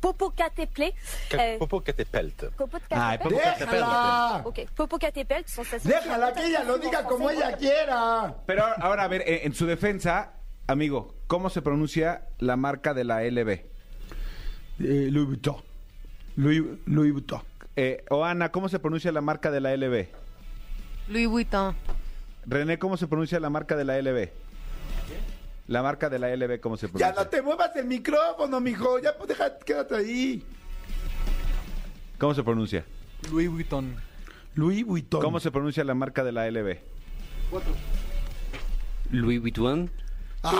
[0.00, 0.82] Popocatépetl.
[1.38, 2.46] Euh, Popocatépetl.
[2.90, 3.70] Ay, Popocatépetl.
[3.70, 4.42] ¡Déjala!
[4.44, 5.50] Ok, Popocatépetl,
[5.84, 8.34] Déjala que ella lo diga como ella quiera.
[8.46, 10.32] Pero ahora, a ver, eh, en su defensa,
[10.70, 13.48] Amigo, ¿cómo se pronuncia la marca de la LB?
[14.78, 15.56] Eh, Louis Vuitton.
[16.36, 17.42] Louis, Louis Vuitton.
[17.74, 20.06] Eh, Oana, ¿cómo se pronuncia la marca de la LB?
[21.08, 21.74] Louis Vuitton.
[22.46, 24.28] René, ¿cómo se pronuncia la marca de la LB?
[25.70, 27.14] La marca de la LB, ¿cómo se Ya pronuncia?
[27.24, 28.98] no te muevas el micrófono, mijo.
[28.98, 30.42] Ya pues deja, quédate ahí.
[32.18, 32.84] ¿Cómo se pronuncia?
[33.30, 33.94] Louis Vuitton.
[34.56, 35.22] Louis Vuitton.
[35.22, 36.76] ¿Cómo se pronuncia la marca de la LB?
[39.12, 39.88] Louis Vuitton.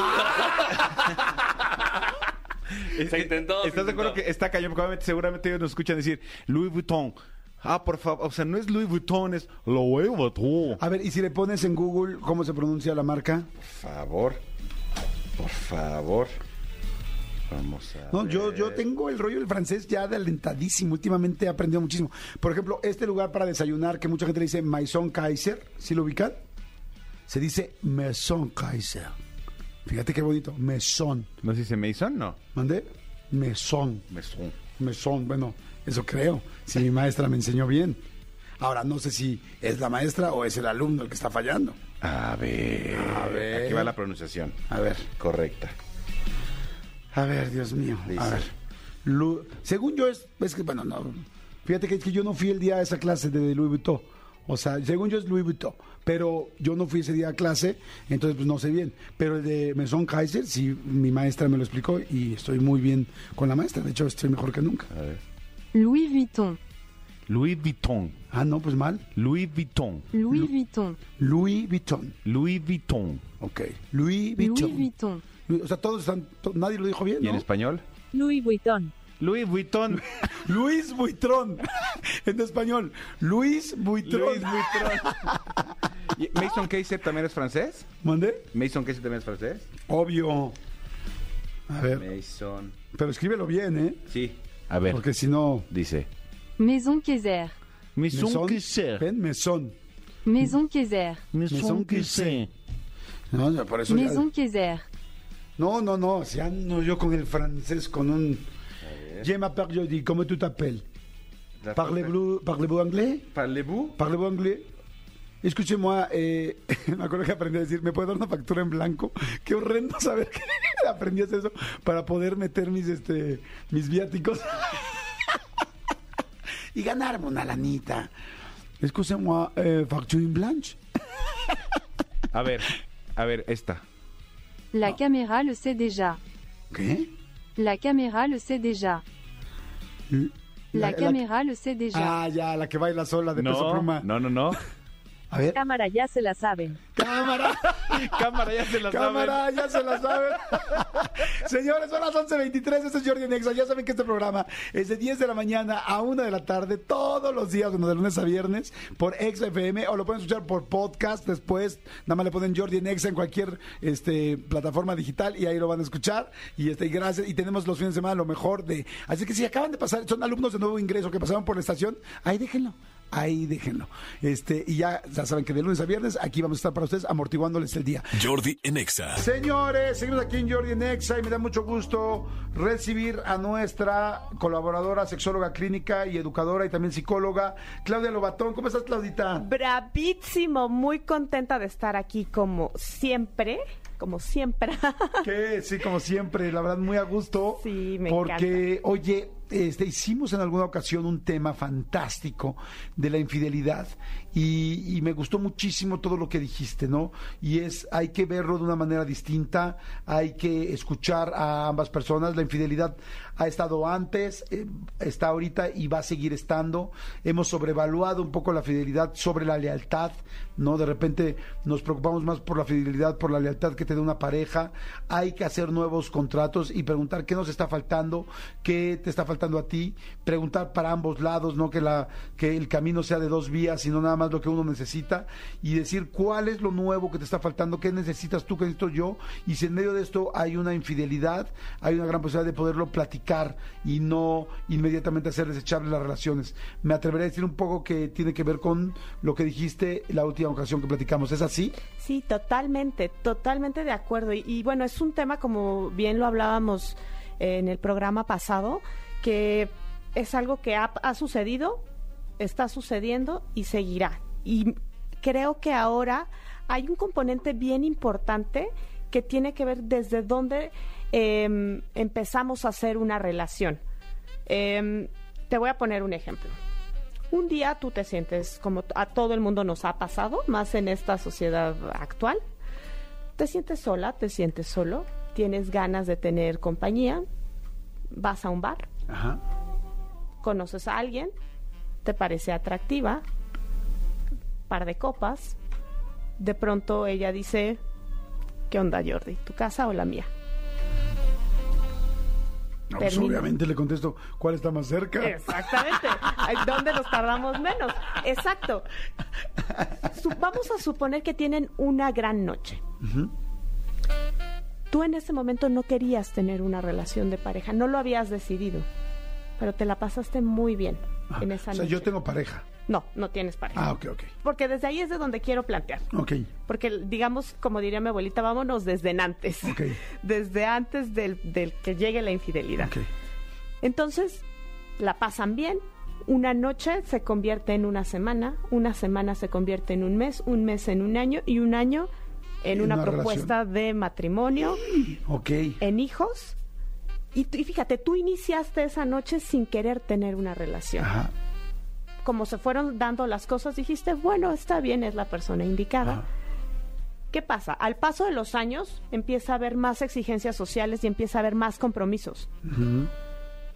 [3.08, 4.70] Se intentó, se ¿Estás de acuerdo que está cañón?
[4.70, 7.14] Porque obviamente, seguramente ellos nos escuchan decir Louis Vuitton.
[7.62, 8.24] Ah, por favor.
[8.24, 10.76] O sea, no es Louis Vuitton, es Louis Vuitton.
[10.80, 13.42] A ver, y si le pones en Google cómo se pronuncia la marca.
[13.54, 14.49] Por favor.
[15.40, 16.28] Por favor.
[17.50, 18.10] Vamos a.
[18.12, 18.58] No, yo, ver.
[18.58, 20.92] yo tengo el rollo del francés ya adelantadísimo.
[20.92, 22.10] Últimamente he aprendido muchísimo.
[22.38, 26.04] Por ejemplo, este lugar para desayunar que mucha gente le dice Maison Kaiser, ¿sí lo
[26.04, 26.32] ubican?
[27.26, 29.06] Se dice Maison Kaiser.
[29.86, 30.52] Fíjate qué bonito.
[30.58, 31.26] Maison.
[31.42, 32.18] ¿No se dice Mason?
[32.18, 32.36] No.
[32.54, 32.84] ¿Mandé?
[33.30, 34.02] Maison.
[34.10, 34.52] Mason.
[34.78, 35.26] Maison.
[35.26, 35.54] Bueno,
[35.86, 36.42] eso creo.
[36.66, 37.96] Si mi maestra me enseñó bien.
[38.58, 41.72] Ahora, no sé si es la maestra o es el alumno el que está fallando.
[42.02, 42.96] A ver.
[43.16, 43.64] A ver.
[43.64, 44.52] Aquí va la pronunciación.
[44.70, 44.96] A ver.
[45.18, 45.70] Correcta.
[47.14, 47.98] A ver, Dios mío.
[48.08, 48.20] Dice.
[48.20, 48.42] A ver.
[49.04, 51.12] Lu- según yo es, es que, bueno, no.
[51.64, 54.00] Fíjate que, es que yo no fui el día a esa clase de Louis Vuitton.
[54.46, 55.72] O sea, según yo es Louis Vuitton.
[56.04, 57.76] Pero yo no fui ese día a clase,
[58.08, 58.92] entonces pues no sé bien.
[59.18, 63.06] Pero el de Maison Kaiser, sí, mi maestra me lo explicó y estoy muy bien
[63.36, 63.82] con la maestra.
[63.82, 64.86] De hecho, estoy mejor que nunca.
[64.96, 65.18] A ver.
[65.74, 66.58] Louis Vuitton.
[67.30, 68.10] Louis Vuitton.
[68.32, 68.98] Ah, no, pues mal.
[69.14, 70.02] Louis Vuitton.
[70.12, 70.96] Louis Vuitton.
[71.20, 72.12] Louis Vuitton.
[72.24, 73.20] Louis Vuitton.
[73.38, 73.60] Ok.
[73.92, 74.56] Louis Vuitton.
[74.70, 75.22] Louis Vuitton.
[75.62, 77.38] O sea, todos están, to- nadie lo dijo bien, ¿Y en ¿no?
[77.38, 77.80] español?
[78.12, 78.92] Louis Vuitton.
[79.20, 80.00] Louis Vuitton.
[80.48, 81.58] Luis Buitrón.
[82.26, 82.90] en español.
[83.20, 84.22] Luis Buitrón.
[84.22, 85.12] Louis Vuitton.
[86.18, 87.86] ¿Y ¿Mason Kaiser también es francés?
[88.02, 88.42] ¿Mandé?
[88.54, 89.62] ¿Mason Kaiser también es francés?
[89.86, 90.52] Obvio.
[91.68, 92.72] A ver, Mason.
[92.98, 93.94] pero escríbelo bien, ¿eh?
[94.08, 94.32] Sí.
[94.68, 94.92] A ver.
[94.92, 95.62] Porque si no...
[95.70, 96.06] Dice.
[96.60, 97.50] Maison Kaiser.
[97.96, 98.98] Maison Kaiser.
[98.98, 99.72] Ven, mesón.
[100.26, 101.16] Maison Kaiser.
[101.32, 102.48] Maison Kaiser.
[103.32, 103.96] No, por eso...
[103.96, 104.78] ya- Maison Kaiser.
[105.56, 106.22] No, no, no.
[106.22, 108.38] Si ando yo con el francés con un...
[109.24, 110.02] Je m'appelle Jody.
[110.04, 110.82] ¿Cómo tú t'appelles?
[111.74, 113.20] Parlez-vous parlez anglais?
[113.32, 113.94] Parlez-vous?
[113.96, 114.60] Parlez-vous anglais?
[115.42, 116.58] Escúcheme, eh,
[116.94, 119.12] me acuerdo que aprendí a decir, ¿me puede dar una factura en blanco?
[119.44, 120.42] Qué horrendo saber que
[120.88, 121.52] aprendí a hacer eso
[121.84, 124.40] para poder meter mis, este, mis viáticos
[126.74, 128.10] y ganarme una lanita.
[128.80, 130.76] Escúcheme, eh, facture blanche.
[132.32, 132.60] A ver.
[133.16, 133.80] A ver, esta.
[134.72, 136.16] La caméra le sait déjà.
[136.72, 137.10] ¿Qué?
[137.56, 139.02] La caméra le sait déjà.
[140.72, 141.98] La, caméra le sait déjà.
[142.22, 144.00] Ah, ya, la que baila sola de peso No, pluma.
[144.04, 144.52] no, no, no.
[145.30, 145.54] A ver.
[145.54, 146.76] Cámara ya se la saben.
[146.94, 147.52] Cámara.
[148.18, 150.32] Cámara, ya se la Cámara, ya se la saben.
[151.46, 153.52] Señores, son las 11.23, este es Jordi Nexa.
[153.52, 156.44] Ya saben que este programa es de 10 de la mañana a 1 de la
[156.44, 160.46] tarde, todos los días, bueno, de lunes a viernes, por XFM, o lo pueden escuchar
[160.46, 161.78] por podcast después.
[162.06, 165.80] Nada más le ponen Jordi Nexa en cualquier este, plataforma digital y ahí lo van
[165.80, 166.30] a escuchar.
[166.56, 167.28] Y este, y gracias.
[167.28, 168.84] Y tenemos los fines de semana lo mejor de.
[169.06, 171.60] Así que si acaban de pasar, son alumnos de nuevo ingreso que pasaron por la
[171.60, 172.74] estación, ahí déjenlo.
[173.10, 173.88] Ahí déjenlo.
[174.22, 176.84] Este, y ya, ya saben que de lunes a viernes aquí vamos a estar para
[176.84, 178.02] ustedes amortiguándoles el día.
[178.22, 179.16] Jordi en Exa.
[179.16, 185.06] Señores, seguimos aquí en Jordi Nexa y me da mucho gusto recibir a nuestra colaboradora,
[185.06, 188.54] sexóloga clínica y educadora y también psicóloga, Claudia Lobatón.
[188.54, 189.38] ¿Cómo estás, Claudita?
[189.38, 193.58] Bravísimo, muy contenta de estar aquí como siempre,
[193.98, 194.72] como siempre.
[195.24, 197.58] Que sí, como siempre, la verdad, muy a gusto.
[197.62, 202.56] Sí, me Porque, oye, este, hicimos en alguna ocasión un tema fantástico
[202.96, 203.88] de la infidelidad
[204.32, 207.10] y, me gustó muchísimo todo lo que dijiste, ¿no?
[207.40, 212.36] Y es, hay que verlo de una manera distinta, hay que escuchar a ambas personas.
[212.36, 212.96] La infidelidad
[213.36, 214.66] ha estado antes, eh,
[215.00, 216.92] está ahorita y va a seguir estando.
[217.24, 220.12] Hemos sobrevaluado un poco la fidelidad sobre la lealtad,
[220.58, 220.76] ¿no?
[220.76, 224.18] De repente nos preocupamos más por la fidelidad, por la lealtad que te da una
[224.18, 224.70] pareja.
[225.08, 228.26] Hay que hacer nuevos contratos y preguntar qué nos está faltando,
[228.62, 232.68] qué te está faltando a ti, preguntar para ambos lados, no que la que el
[232.68, 235.26] camino sea de dos vías, sino nada más lo que uno necesita
[235.62, 238.88] y decir cuál es lo nuevo que te está faltando, qué necesitas tú, qué necesito
[238.88, 239.16] yo
[239.46, 241.48] y si en medio de esto hay una infidelidad,
[241.80, 246.54] hay una gran posibilidad de poderlo platicar y no inmediatamente hacer desechables las relaciones.
[246.82, 250.24] Me atreveré a decir un poco que tiene que ver con lo que dijiste la
[250.24, 251.32] última ocasión que platicamos.
[251.32, 251.72] ¿Es así?
[251.98, 254.32] Sí, totalmente, totalmente de acuerdo.
[254.32, 256.96] Y, y bueno, es un tema como bien lo hablábamos
[257.38, 258.80] eh, en el programa pasado,
[259.22, 259.68] que
[260.14, 261.82] es algo que ha, sucedido,
[262.38, 264.20] está sucediendo y seguirá.
[264.44, 264.74] Y
[265.20, 266.28] creo que ahora
[266.68, 268.70] hay un componente bien importante
[269.10, 270.70] que tiene que ver desde dónde
[271.12, 273.80] em, empezamos a hacer una relación.
[274.46, 275.08] Em,
[275.48, 276.48] te voy a poner un ejemplo.
[277.30, 280.88] Un día tú te sientes como a todo el mundo nos ha pasado, más en
[280.88, 282.38] esta sociedad actual.
[283.36, 285.04] Te sientes sola, te sientes solo,
[285.34, 287.22] tienes ganas de tener compañía,
[288.10, 289.38] vas a un bar, Ajá.
[290.42, 291.30] conoces a alguien,
[292.02, 293.20] te parece atractiva,
[294.68, 295.56] par de copas,
[296.38, 297.78] de pronto ella dice,
[298.70, 299.36] ¿qué onda Jordi?
[299.44, 300.24] ¿Tu casa o la mía?
[302.90, 305.22] No, pues, obviamente le contesto, ¿cuál está más cerca?
[305.24, 306.08] Exactamente.
[306.66, 307.92] ¿Dónde nos tardamos menos?
[308.24, 308.82] Exacto.
[310.40, 312.82] Vamos a suponer que tienen una gran noche.
[314.90, 318.80] Tú en ese momento no querías tener una relación de pareja, no lo habías decidido,
[319.58, 320.96] pero te la pasaste muy bien
[321.28, 321.44] Ajá.
[321.44, 321.92] en esa o sea, noche.
[321.92, 322.64] yo tengo pareja.
[322.88, 323.80] No, no tienes pareja.
[323.86, 324.22] Ah, ok, ok.
[324.42, 326.00] Porque desde ahí es de donde quiero plantear.
[326.12, 326.32] Ok,
[326.66, 329.62] Porque, digamos, como diría mi abuelita, vámonos desde antes.
[329.62, 329.82] ok,
[330.24, 332.88] Desde antes del, del que llegue la infidelidad.
[332.88, 332.96] ok.
[333.82, 334.42] Entonces,
[334.98, 335.78] la pasan bien.
[336.26, 340.64] Una noche se convierte en una semana, una semana se convierte en un mes, un
[340.64, 342.08] mes en un año y un año
[342.64, 344.76] en una, una propuesta de matrimonio,
[345.28, 345.50] Ok.
[345.80, 346.56] en hijos.
[347.34, 351.04] Y, fíjate, tú iniciaste esa noche sin querer tener una relación.
[351.04, 351.30] Ajá.
[352.24, 356.12] Como se fueron dando las cosas, dijiste, bueno, está bien, es la persona indicada.
[356.12, 356.24] Ajá.
[357.30, 357.72] ¿Qué pasa?
[357.72, 361.54] Al paso de los años empieza a haber más exigencias sociales y empieza a haber
[361.54, 362.48] más compromisos.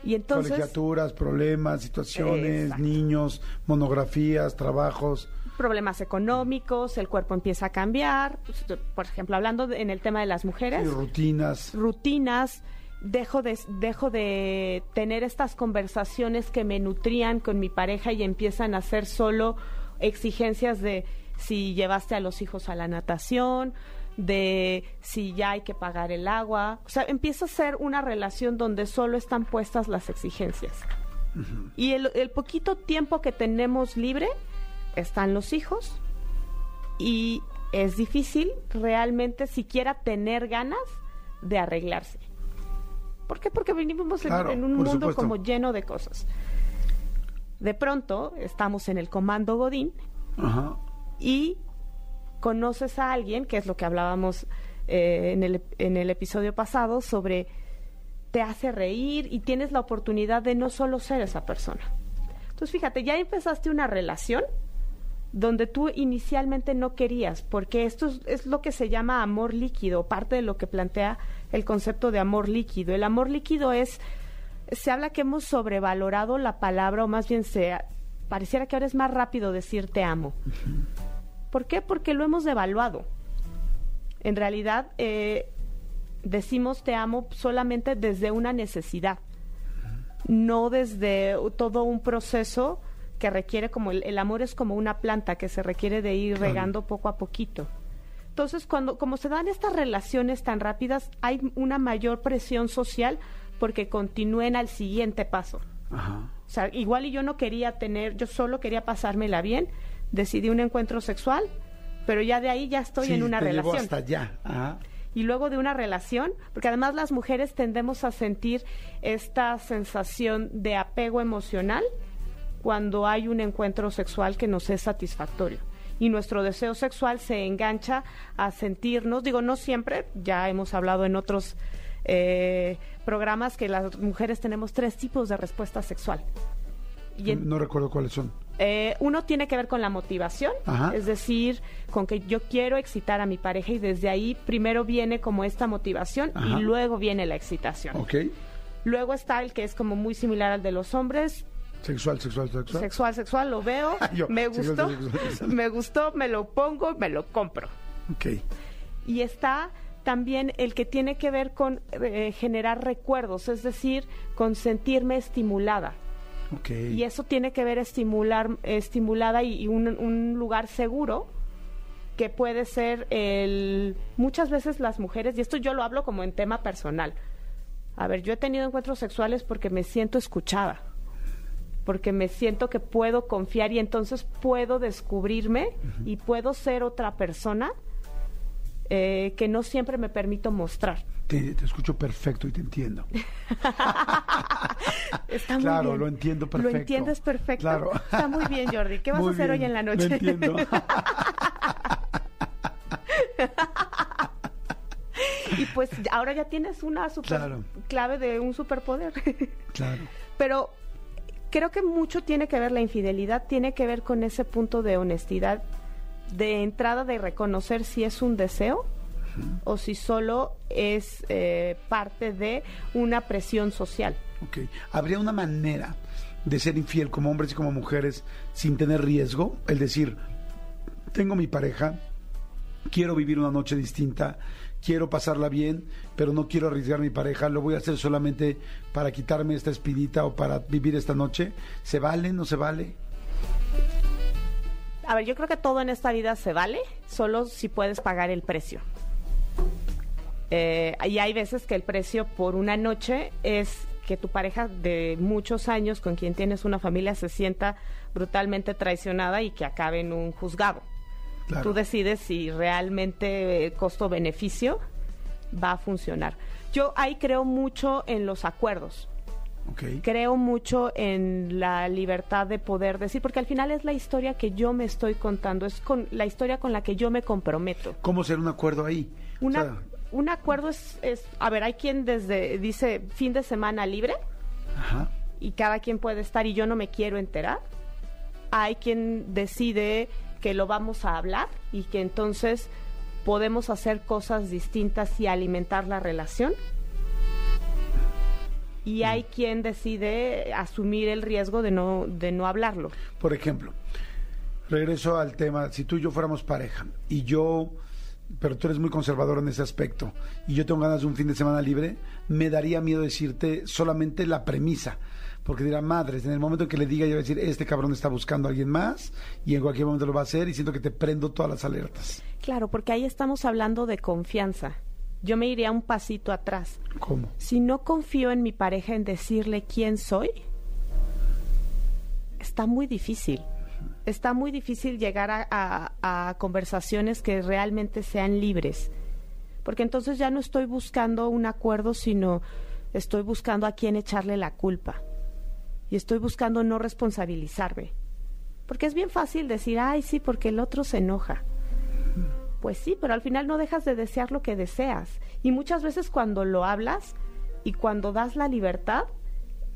[0.02, 0.50] Y entonces...
[0.50, 2.82] Colegiaturas, problemas, situaciones, Exacto.
[2.82, 5.28] niños, monografías, trabajos.
[5.56, 10.20] Problemas económicos, el cuerpo empieza a cambiar, pues, por ejemplo, hablando de- en el tema
[10.20, 11.74] de las mujeres, y rutinas.
[11.74, 12.62] rutinas,
[13.00, 18.74] dejo de, dejo de tener estas conversaciones que me nutrían con mi pareja y empiezan
[18.74, 19.56] a ser solo
[20.00, 21.04] exigencias de
[21.36, 23.74] si llevaste a los hijos a la natación,
[24.16, 28.56] de si ya hay que pagar el agua, o sea, empieza a ser una relación
[28.56, 30.72] donde solo están puestas las exigencias.
[31.76, 34.28] Y el, el poquito tiempo que tenemos libre
[34.96, 36.00] están los hijos
[36.98, 37.42] y
[37.72, 40.78] es difícil realmente siquiera tener ganas
[41.42, 42.18] de arreglarse.
[43.26, 43.50] ¿Por qué?
[43.50, 45.16] Porque venimos en- Claro, en, un mundo supuesto.
[45.22, 46.26] como lleno de cosas.
[47.58, 49.92] De pronto estamos en el comando Godín
[50.36, 50.76] Ajá.
[51.18, 51.58] y
[52.40, 54.46] conoces a alguien, que es lo que hablábamos
[54.86, 57.46] eh, en, el, en el episodio pasado, sobre
[58.30, 61.80] te hace reír y tienes la oportunidad de no solo ser esa persona.
[62.50, 64.42] Entonces, fíjate, ya empezaste una relación
[65.34, 70.06] donde tú inicialmente no querías, porque esto es, es lo que se llama amor líquido,
[70.06, 71.18] parte de lo que plantea
[71.50, 72.94] el concepto de amor líquido.
[72.94, 74.00] El amor líquido es,
[74.70, 77.76] se habla que hemos sobrevalorado la palabra, o más bien se,
[78.28, 80.34] pareciera que ahora es más rápido decir te amo.
[81.50, 81.82] ¿Por qué?
[81.82, 83.04] Porque lo hemos devaluado.
[84.20, 85.50] En realidad, eh,
[86.22, 89.18] decimos te amo solamente desde una necesidad,
[90.28, 92.80] no desde todo un proceso
[93.18, 96.38] que requiere como el, el amor es como una planta que se requiere de ir
[96.38, 97.66] regando poco a poquito.
[98.28, 103.18] Entonces, cuando como se dan estas relaciones tan rápidas, hay una mayor presión social
[103.60, 105.60] porque continúen al siguiente paso.
[105.90, 106.30] Ajá.
[106.46, 109.68] O sea, igual y yo no quería tener, yo solo quería pasármela bien,
[110.10, 111.44] decidí un encuentro sexual,
[112.06, 113.76] pero ya de ahí ya estoy Sí, en una te relación.
[113.76, 114.38] hasta allá.
[114.42, 114.78] Ajá.
[115.14, 118.64] Y luego de una relación, porque además las mujeres tendemos a sentir
[119.00, 121.84] esta sensación de apego emocional
[122.64, 125.58] cuando hay un encuentro sexual que nos es satisfactorio.
[126.00, 128.02] Y nuestro deseo sexual se engancha
[128.36, 131.56] a sentirnos, digo, no siempre, ya hemos hablado en otros
[132.06, 136.24] eh, programas que las mujeres tenemos tres tipos de respuesta sexual.
[137.16, 138.32] Y en- No recuerdo cuáles son.
[138.58, 140.94] eh, uno tiene que ver con la motivación, Ajá.
[140.96, 141.60] es decir,
[141.90, 145.66] con que yo quiero excitar a mi pareja y desde ahí primero viene como esta
[145.66, 146.58] motivación Ajá.
[146.58, 147.94] y luego viene la excitación.
[148.84, 151.46] Luego está el que es como muy similar al de los hombres,
[151.84, 152.82] Sexual, sexual, sexual.
[152.82, 155.50] sexual, sexual, lo veo, Yo, me gustó, sexual, sexual.
[155.52, 157.68] me gustó, me lo pongo, me lo compro.
[158.12, 158.26] Ok.
[159.06, 159.70] Y está
[160.02, 165.94] también el que tiene que ver con eh, generar recuerdos, es decir, con sentirme estimulada.
[166.58, 166.70] Ok.
[166.70, 171.26] Y eso tiene que ver estimular, estimulada y, y un, un lugar seguro
[172.16, 176.32] que puede ser el muchas veces las mujeres y esto yo lo hablo como en
[176.32, 177.14] tema personal.
[177.96, 180.82] A ver, yo he tenido encuentros sexuales porque me siento escuchada,
[181.84, 185.70] porque me siento que puedo confiar y entonces puedo descubrirme
[186.04, 187.72] y puedo ser otra persona
[188.90, 191.04] eh, que no siempre me permito mostrar.
[191.26, 193.06] Te, te escucho perfecto y te entiendo.
[195.28, 196.00] Está muy Claro, bien.
[196.00, 196.72] lo entiendo perfecto.
[196.74, 197.62] Lo entiendes perfecto.
[197.62, 197.92] Claro.
[197.94, 198.98] Está muy bien, Jordi.
[199.00, 200.06] ¿Qué vas Muy a hacer bien, hoy en la lo noche?
[200.12, 200.56] entiendo.
[205.74, 207.64] pues ahora ya tienes una super Claro.
[207.88, 209.12] clave de un superpoder.
[209.72, 210.02] Claro.
[210.36, 210.70] Pero
[211.54, 214.96] creo que mucho tiene que ver la infidelidad, tiene que ver con ese punto de
[214.96, 215.62] honestidad,
[216.36, 218.84] de entrada de reconocer si es un deseo
[219.62, 224.16] o si solo es eh, parte de una presión social.
[224.42, 224.68] Ok.
[224.90, 225.94] ¿Habría una manera
[226.44, 229.56] de ser infiel como hombres y como mujeres sin tener riesgo?
[229.68, 230.16] El decir,
[231.12, 232.00] tengo mi pareja,
[232.90, 234.38] quiero vivir una noche distinta,
[234.84, 238.58] quiero pasarla bien, pero no quiero arriesgar mi pareja, lo voy a hacer solamente
[238.92, 241.52] para quitarme esta espinita o para vivir esta noche.
[241.82, 242.32] ¿Se vale?
[242.32, 242.94] ¿No se vale?
[245.06, 246.78] A ver, yo creo que todo en esta vida se vale,
[247.08, 248.80] solo si puedes pagar el precio.
[250.50, 255.16] Eh, y hay veces que el precio por una noche es que tu pareja de
[255.18, 257.76] muchos años con quien tienes una familia se sienta
[258.14, 260.82] brutalmente traicionada y que acabe en un juzgado.
[261.46, 261.62] Claro.
[261.62, 264.78] Tú decides si realmente eh, costo-beneficio
[265.62, 266.36] va a funcionar.
[266.72, 269.08] Yo ahí creo mucho en los acuerdos.
[270.02, 274.50] Creo mucho en la libertad de poder decir, porque al final es la historia que
[274.50, 277.94] yo me estoy contando, es con la historia con la que yo me comprometo.
[278.02, 279.10] ¿Cómo ser un acuerdo ahí?
[279.40, 279.82] O Una, sea,
[280.12, 284.12] un acuerdo es, es, a ver, hay quien desde dice fin de semana libre
[284.78, 285.08] ajá.
[285.40, 287.60] y cada quien puede estar y yo no me quiero enterar.
[288.50, 290.10] Hay quien decide
[290.44, 292.68] que lo vamos a hablar y que entonces
[293.24, 296.52] podemos hacer cosas distintas y alimentar la relación.
[298.84, 302.90] Y hay quien decide asumir el riesgo de no, de no hablarlo.
[303.18, 303.72] Por ejemplo,
[304.68, 307.70] regreso al tema, si tú y yo fuéramos pareja y yo,
[308.38, 310.12] pero tú eres muy conservador en ese aspecto,
[310.46, 311.96] y yo tengo ganas de un fin de semana libre,
[312.28, 314.98] me daría miedo decirte solamente la premisa.
[315.44, 317.66] Porque dirá, madres, en el momento en que le diga, yo voy a decir, este
[317.66, 319.12] cabrón está buscando a alguien más
[319.44, 321.64] y en cualquier momento lo va a hacer y siento que te prendo todas las
[321.66, 322.22] alertas.
[322.40, 324.72] Claro, porque ahí estamos hablando de confianza.
[325.22, 326.78] Yo me iría un pasito atrás.
[326.98, 327.28] ¿Cómo?
[327.36, 330.30] Si no confío en mi pareja en decirle quién soy,
[332.40, 333.40] está muy difícil.
[334.06, 338.90] Está muy difícil llegar a, a- a conversaciones que realmente sean libres.
[339.62, 342.42] Porque entonces ya no estoy buscando un acuerdo, sino
[342.92, 345.00] estoy buscando a quién echarle la culpa.
[345.90, 347.92] Y estoy buscando no responsabilizarme.
[348.66, 351.42] Porque es bien fácil decir, ay, sí, porque el otro se enoja.
[352.60, 355.20] Pues sí, pero al final no dejas de desear lo que deseas.
[355.42, 357.14] Y muchas veces cuando lo hablas
[357.62, 359.04] y cuando das la libertad,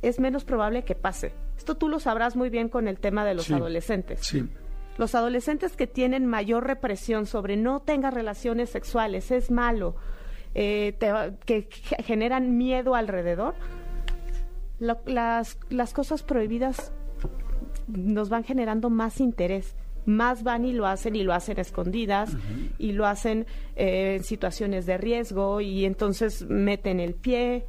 [0.01, 1.35] es menos probable que pase.
[1.57, 3.53] Esto tú lo sabrás muy bien con el tema de los Sí.
[3.53, 4.21] adolescentes.
[4.23, 4.49] Sí.
[4.97, 9.95] Los adolescentes que tienen mayor represión sobre no tengas relaciones sexuales, es malo,
[10.55, 11.13] eh, te
[11.45, 13.55] que ge- generan miedo alrededor,
[14.79, 16.93] lo- las, las cosas prohibidas
[17.87, 19.75] nos van generando más interés.
[20.07, 22.35] Más van y lo hacen y lo hacen escondidas
[22.79, 27.67] y lo hacen eh, en situaciones de riesgo y entonces meten el pie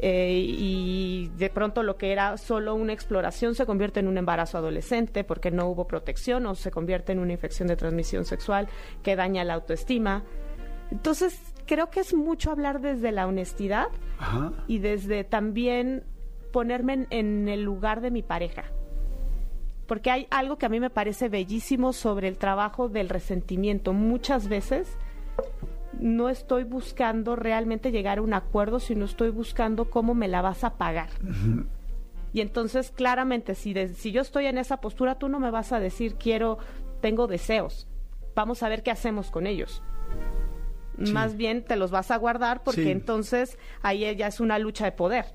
[0.00, 4.58] eh, y de pronto lo que era solo una exploración se convierte en un embarazo
[4.58, 8.68] adolescente porque no hubo protección o se convierte en una infección de transmisión sexual
[9.04, 10.24] que daña la autoestima.
[10.90, 13.86] Entonces creo que es mucho hablar desde la honestidad
[14.18, 14.52] Ajá.
[14.66, 16.02] y desde también
[16.56, 18.64] ponerme en, en el lugar de mi pareja.
[19.86, 23.92] Porque hay algo que a mí me parece bellísimo sobre el trabajo del resentimiento.
[23.92, 24.96] Muchas veces
[26.00, 30.64] no estoy buscando realmente llegar a un acuerdo, sino estoy buscando cómo me la vas
[30.64, 31.10] a pagar.
[32.32, 35.72] Y entonces, claramente, si, de- si yo estoy en esa postura, tú no me vas
[35.72, 36.56] a decir, quiero,
[37.02, 37.86] tengo deseos.
[38.34, 39.82] Vamos a ver qué hacemos con ellos.
[41.04, 41.12] Sí.
[41.12, 42.90] Más bien te los vas a guardar porque Sí.
[42.90, 45.26] entonces ahí ya es una lucha de poder.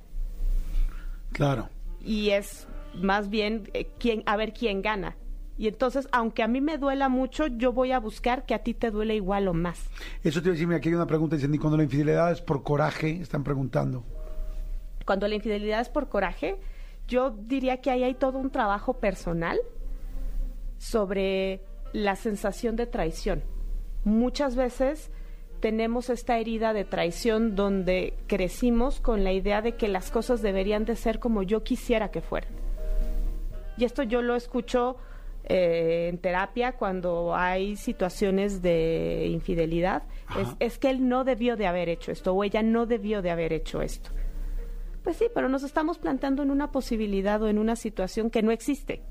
[1.31, 1.69] Claro.
[2.03, 5.15] Y es más bien eh, quién, a ver quién gana.
[5.57, 8.73] Y entonces, aunque a mí me duela mucho, yo voy a buscar que a ti
[8.73, 9.79] te duele igual o más.
[10.23, 12.41] Eso te iba a decir, aquí hay una pregunta, dicen, y cuando la infidelidad es
[12.41, 14.03] por coraje, están preguntando.
[15.05, 16.57] Cuando la infidelidad es por coraje,
[17.07, 19.59] yo diría que ahí hay todo un trabajo personal
[20.77, 21.61] sobre
[21.93, 23.43] la sensación de traición.
[24.03, 25.11] Muchas veces
[25.61, 30.85] tenemos esta herida de traición donde crecimos con la idea de que las cosas deberían
[30.85, 32.51] de ser como yo quisiera que fueran.
[33.77, 34.97] Y esto yo lo escucho
[35.45, 40.03] eh, en terapia cuando hay situaciones de infidelidad.
[40.39, 43.31] Es, es que él no debió de haber hecho esto o ella no debió de
[43.31, 44.09] haber hecho esto.
[45.03, 48.51] Pues sí, pero nos estamos plantando en una posibilidad o en una situación que no
[48.51, 49.01] existe.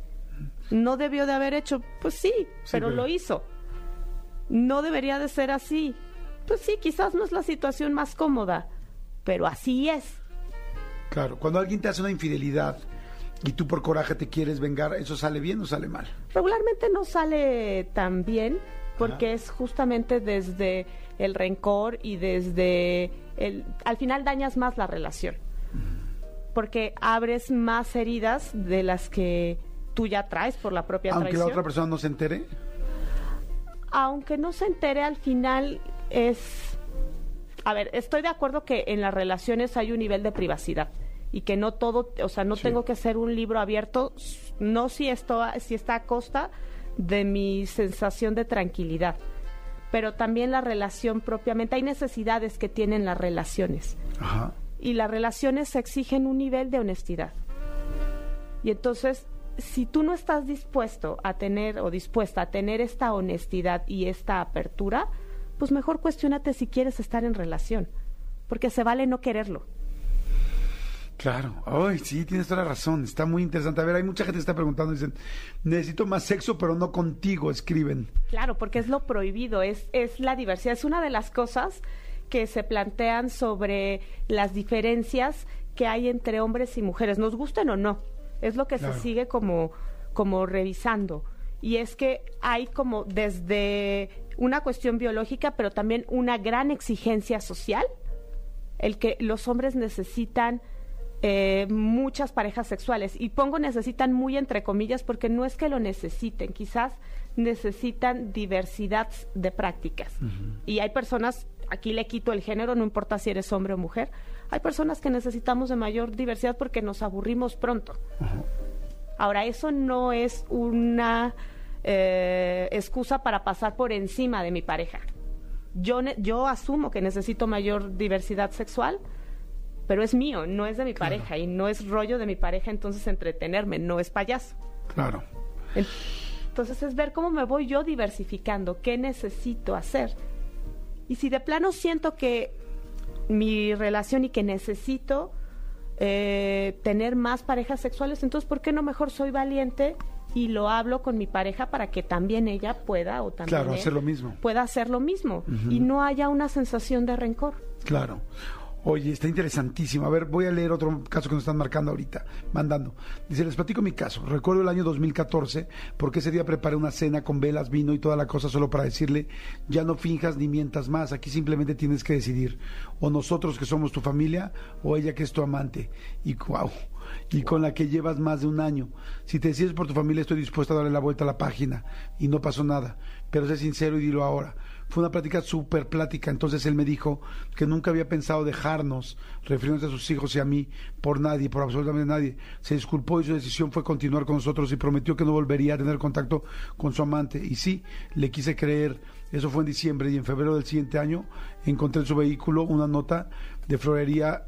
[0.71, 2.33] No debió de haber hecho, pues sí,
[2.71, 3.43] pero pero- lo hizo.
[4.49, 5.95] No debería de ser así.
[6.51, 8.67] Pues sí, quizás no es la situación más cómoda,
[9.23, 10.17] pero así es.
[11.09, 12.77] Claro, cuando alguien te hace una infidelidad
[13.45, 16.09] y tú por coraje te quieres vengar, ¿eso sale bien o sale mal?
[16.35, 18.59] Regularmente no sale tan bien
[18.99, 20.87] porque es justamente desde
[21.19, 23.65] el rencor y desde el...
[23.85, 25.37] Al final dañas más la relación,
[26.53, 29.57] porque abres más heridas de las que
[29.95, 31.51] tú ya traes por la propia Aunque la traición.
[31.53, 32.45] otra persona no se entere.
[33.93, 35.81] aunque no se entere al final
[36.11, 36.79] es
[37.65, 40.91] a ver estoy de acuerdo que en las relaciones hay un nivel de privacidad
[41.33, 44.13] y que no todo o sea no tengo que ser un libro abierto
[44.59, 46.51] no si esto si está a costa
[46.97, 49.17] de mi sensación de tranquilidad
[49.91, 54.53] pero también la relación propiamente hay necesidades que tienen las relaciones Ajá.
[54.79, 57.33] y las relaciones exigen un nivel de honestidad.
[58.63, 59.27] Y entonces,
[59.59, 64.41] si tú no estás dispuesto a tener o dispuesta a tener esta honestidad y esta
[64.41, 65.09] apertura,
[65.61, 67.89] pues mejor cuestionate si quieres estar en relación,
[68.49, 69.67] porque se vale no quererlo.
[71.19, 73.83] Claro, ay, sí, tienes toda la razón, está muy interesante.
[73.83, 75.13] A ver, hay mucha gente que está preguntando, dicen,
[75.65, 78.09] necesito más sexo, pero no contigo, escriben.
[78.31, 80.73] Claro, porque es lo prohibido, es, es la diversidad.
[80.73, 81.83] Es una de las cosas
[82.31, 87.77] que se plantean sobre las diferencias que hay entre hombres y mujeres, nos gusten o
[87.77, 88.01] no.
[88.41, 88.95] Es lo que Claro.
[88.95, 89.73] se sigue como,
[90.15, 91.23] como revisando.
[91.61, 94.09] Y es que hay como desde
[94.41, 97.85] una cuestión biológica, pero también una gran exigencia social,
[98.79, 100.63] el que los hombres necesitan
[101.21, 103.15] eh, muchas parejas sexuales.
[103.21, 106.95] Y pongo necesitan muy entre comillas porque no es que lo necesiten, quizás
[107.37, 110.11] necesitan diversidad de prácticas.
[110.65, 114.11] Y hay personas, aquí le quito el género, no importa si eres hombre o mujer,
[114.49, 117.93] hay personas que necesitamos de mayor diversidad porque nos aburrimos pronto.
[119.19, 121.35] Ahora, eso no es una
[121.85, 125.01] eh, excusa para pasar por encima de mi pareja.
[125.75, 128.99] Yo, yo asumo que necesito mayor diversidad sexual,
[129.87, 132.71] pero es mío, no es de mi pareja y no es rollo de mi pareja,
[132.71, 134.57] entonces entretenerme, no es payaso.
[134.95, 135.23] Claro.
[135.75, 135.87] En-
[136.49, 140.17] Entonces es ver cómo me voy yo diversificando, qué necesito hacer.
[141.09, 142.53] Y si de plano siento que
[143.29, 145.31] mi relación y que necesito
[145.99, 149.97] eh, tener más parejas sexuales, entonces ¿por qué no mejor soy valiente
[150.35, 153.79] y lo hablo con mi pareja para que también ella pueda o también Claro, él
[153.81, 154.35] hacer lo mismo.
[154.41, 157.55] pueda hacer lo mismo y no haya una sensación de rencor?
[157.85, 158.21] Claro.
[158.83, 160.07] Oye, está interesantísimo.
[160.07, 162.25] A ver, voy a leer otro caso que nos están marcando ahorita,
[162.55, 162.95] mandando.
[163.29, 164.25] Dice, les platico mi caso.
[164.25, 165.69] Recuerdo el año 2014,
[165.99, 168.85] porque ese día preparé una cena con velas, vino y toda la cosa solo para
[168.85, 169.29] decirle,
[169.69, 172.59] ya no finjas ni mientas más, aquí simplemente tienes que decidir.
[173.01, 174.51] O nosotros que somos tu familia,
[174.83, 175.91] o ella que es tu amante.
[176.25, 176.71] Y wow.
[177.33, 178.89] Y con la que llevas más de un año.
[179.25, 181.85] Si te decides por tu familia, estoy dispuesta a darle la vuelta a la página.
[182.19, 182.99] Y no pasó nada.
[183.31, 184.57] Pero sé sincero y dilo ahora.
[184.89, 186.33] Fue una plática súper plática.
[186.33, 187.21] Entonces él me dijo
[187.55, 190.69] que nunca había pensado dejarnos, refiriéndose a sus hijos y a mí,
[191.01, 192.37] por nadie, por absolutamente nadie.
[192.61, 195.79] Se disculpó y su decisión fue continuar con nosotros y prometió que no volvería a
[195.79, 196.43] tener contacto
[196.77, 197.39] con su amante.
[197.39, 197.85] Y sí,
[198.17, 199.01] le quise creer.
[199.31, 201.25] Eso fue en diciembre y en febrero del siguiente año
[201.65, 203.31] encontré en su vehículo una nota
[203.69, 204.47] de florería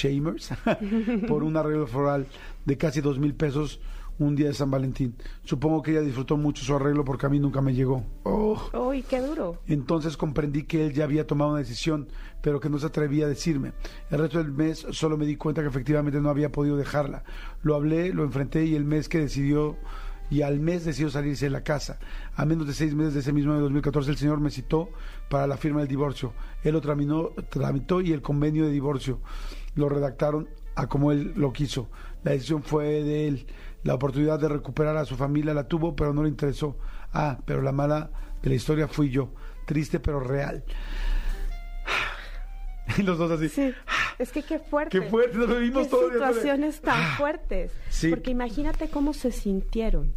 [0.00, 0.50] Chambers
[1.28, 2.26] por un arreglo floral
[2.64, 3.80] de casi dos mil pesos
[4.18, 5.14] un día de San Valentín.
[5.44, 8.04] Supongo que ella disfrutó mucho su arreglo porque a mí nunca me llegó.
[8.24, 8.60] Oh.
[8.88, 9.58] ¡Uy, qué duro!
[9.66, 12.08] Entonces comprendí que él ya había tomado una decisión,
[12.42, 13.72] pero que no se atrevía a decirme.
[14.10, 17.24] El resto del mes solo me di cuenta que efectivamente no había podido dejarla.
[17.62, 19.76] Lo hablé, lo enfrenté y el mes que decidió
[20.28, 21.98] y al mes decidió salirse de la casa.
[22.36, 24.90] A menos de seis meses de ese mismo año 2014 el señor me citó
[25.30, 26.34] para la firma del divorcio.
[26.62, 29.18] Él lo traminó- tramitó y el convenio de divorcio
[29.74, 31.88] lo redactaron a como él lo quiso.
[32.22, 33.46] La decisión fue de él.
[33.82, 36.76] La oportunidad de recuperar a su familia la tuvo, pero no le interesó.
[37.12, 38.10] Ah, pero la mala
[38.42, 39.32] de la historia fui yo.
[39.66, 40.64] Triste, pero real.
[42.98, 43.48] Y los dos así.
[43.48, 43.72] Sí,
[44.18, 44.98] es que qué fuerte.
[44.98, 47.70] Qué fuerte, nos lo vimos Qué situaciones tan fuertes.
[47.88, 48.10] Sí.
[48.10, 50.12] Porque imagínate cómo se sintieron.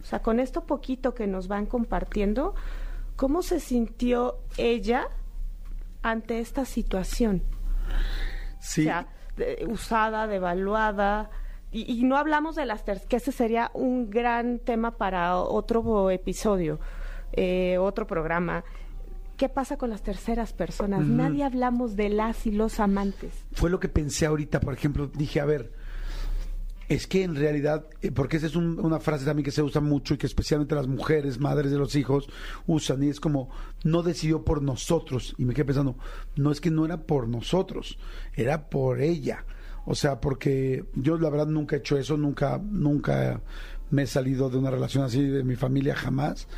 [0.00, 2.54] O sea, con esto poquito que nos van compartiendo,
[3.16, 5.08] ¿cómo se sintió ella
[6.02, 7.42] ante esta situación?
[8.66, 8.82] Sí.
[8.82, 9.06] O sea,
[9.36, 11.30] de- usada, devaluada.
[11.72, 16.10] Y, y no hablamos de las ter que ese sería un gran tema para otro
[16.10, 16.78] episodio,
[17.32, 18.64] eh, otro programa.
[19.36, 21.00] ¿Qué pasa con las terceras personas?
[21.02, 21.10] Ujú.
[21.10, 23.32] Nadie hablamos de las y los amantes.
[23.52, 25.72] Fue lo que pensé ahorita, por ejemplo, dije, a ver,
[26.88, 29.80] es que en realidad, eh, porque esa es un- una frase también que se usa
[29.80, 32.28] mucho y que especialmente las mujeres, madres de los hijos,
[32.66, 33.50] usan, y es como,
[33.84, 35.34] no decidió por nosotros.
[35.38, 35.96] Y me quedé pensando,
[36.36, 37.98] no es que no era por nosotros,
[38.34, 39.44] era por ella.
[39.84, 43.40] O sea, porque yo la verdad nunca he hecho eso, nunca, nunca
[43.90, 46.48] me he salido de una relación así de mi familia, jamás.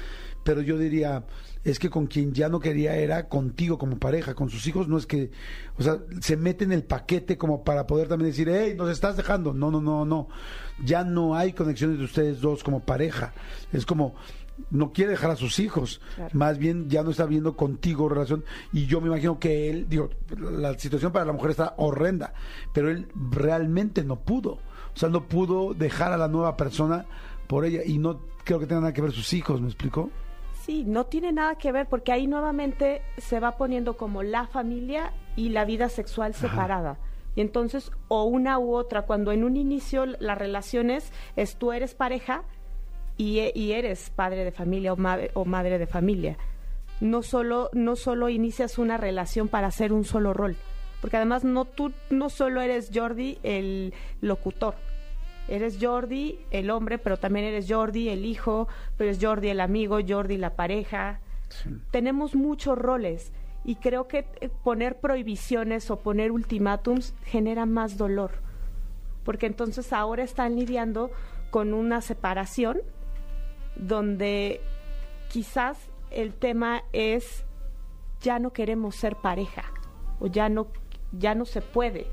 [0.45, 1.25] Pero yo diría,
[1.71, 4.97] es que con quien ya no quería era contigo como pareja, con sus hijos no
[4.99, 5.31] es que,
[5.77, 9.17] o sea, se mete en el paquete como para poder también decir, hey, nos estás
[9.17, 9.53] dejando.
[9.53, 10.29] No, no, no, no.
[10.85, 13.33] Ya no hay conexiones de ustedes dos como pareja.
[13.73, 14.15] Es como,
[14.71, 16.31] no quiere dejar a sus hijos, Claro.
[16.33, 20.11] más bien ya no está viendo contigo relación y yo me imagino que él, digo,
[20.37, 22.35] la situación para la mujer está horrenda,
[22.73, 27.07] pero él realmente no pudo, o sea, no pudo dejar a la nueva persona
[27.47, 30.11] por ella y no creo que tenga nada que ver sus hijos, ¿me explicó?
[30.69, 35.15] Sí, no tiene nada que ver porque ahí nuevamente se va poniendo como la familia
[35.35, 36.99] y la vida sexual separada.
[37.35, 41.73] Y entonces, o una u otra, cuando en un inicio la relación es, es tú
[41.73, 42.43] eres pareja
[43.17, 46.37] y, e- y eres padre de familia o, ma- o madre de familia.
[47.01, 50.55] No solo, no solo inicias una relación para hacer un solo rol,
[51.01, 54.75] porque además no tú no solo eres Jordi el locutor,
[55.49, 59.99] Eres Jordi, el hombre, pero también eres Jordi, el hijo, pero eres Jordi, el amigo,
[60.07, 61.21] Jordi, la pareja.
[61.91, 63.33] Tenemos muchos roles
[63.65, 68.33] y creo que eh, poner prohibiciones o poner ultimátums genera más dolor,
[69.25, 71.11] porque entonces ahora están lidiando
[71.51, 72.81] con una separación
[73.77, 74.61] donde
[75.31, 75.79] quizás
[76.11, 77.45] el tema es
[78.21, 79.65] ya no queremos ser pareja
[80.21, 80.67] o ya no
[81.13, 82.07] ya no se puede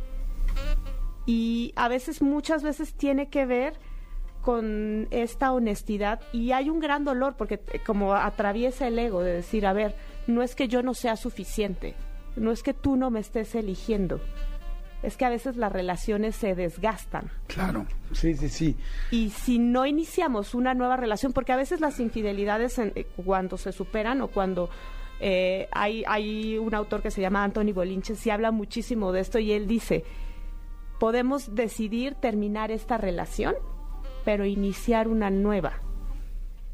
[1.25, 3.73] y a veces, muchas veces tiene que ver
[4.41, 9.33] con esta honestidad y hay un gran dolor porque eh, como atraviesa el ego de
[9.33, 9.95] decir, a ver,
[10.27, 11.95] no es que yo no sea suficiente,
[12.35, 14.19] no es que tú no me estés eligiendo,
[15.01, 17.31] es que a veces las relaciones se desgastan.
[17.47, 18.75] Claro, sí, sí, sí.
[19.09, 23.57] Y si no iniciamos una nueva relación, porque a veces las infidelidades en- eh, cuando
[23.57, 24.69] se superan o cuando
[25.21, 29.39] eh, hay, hay un autor que se llama Anthony Bolinches y habla muchísimo de esto
[29.39, 30.03] y él dice,
[30.99, 33.55] podemos decidir terminar esta relación,
[34.23, 35.81] pero iniciar una nueva.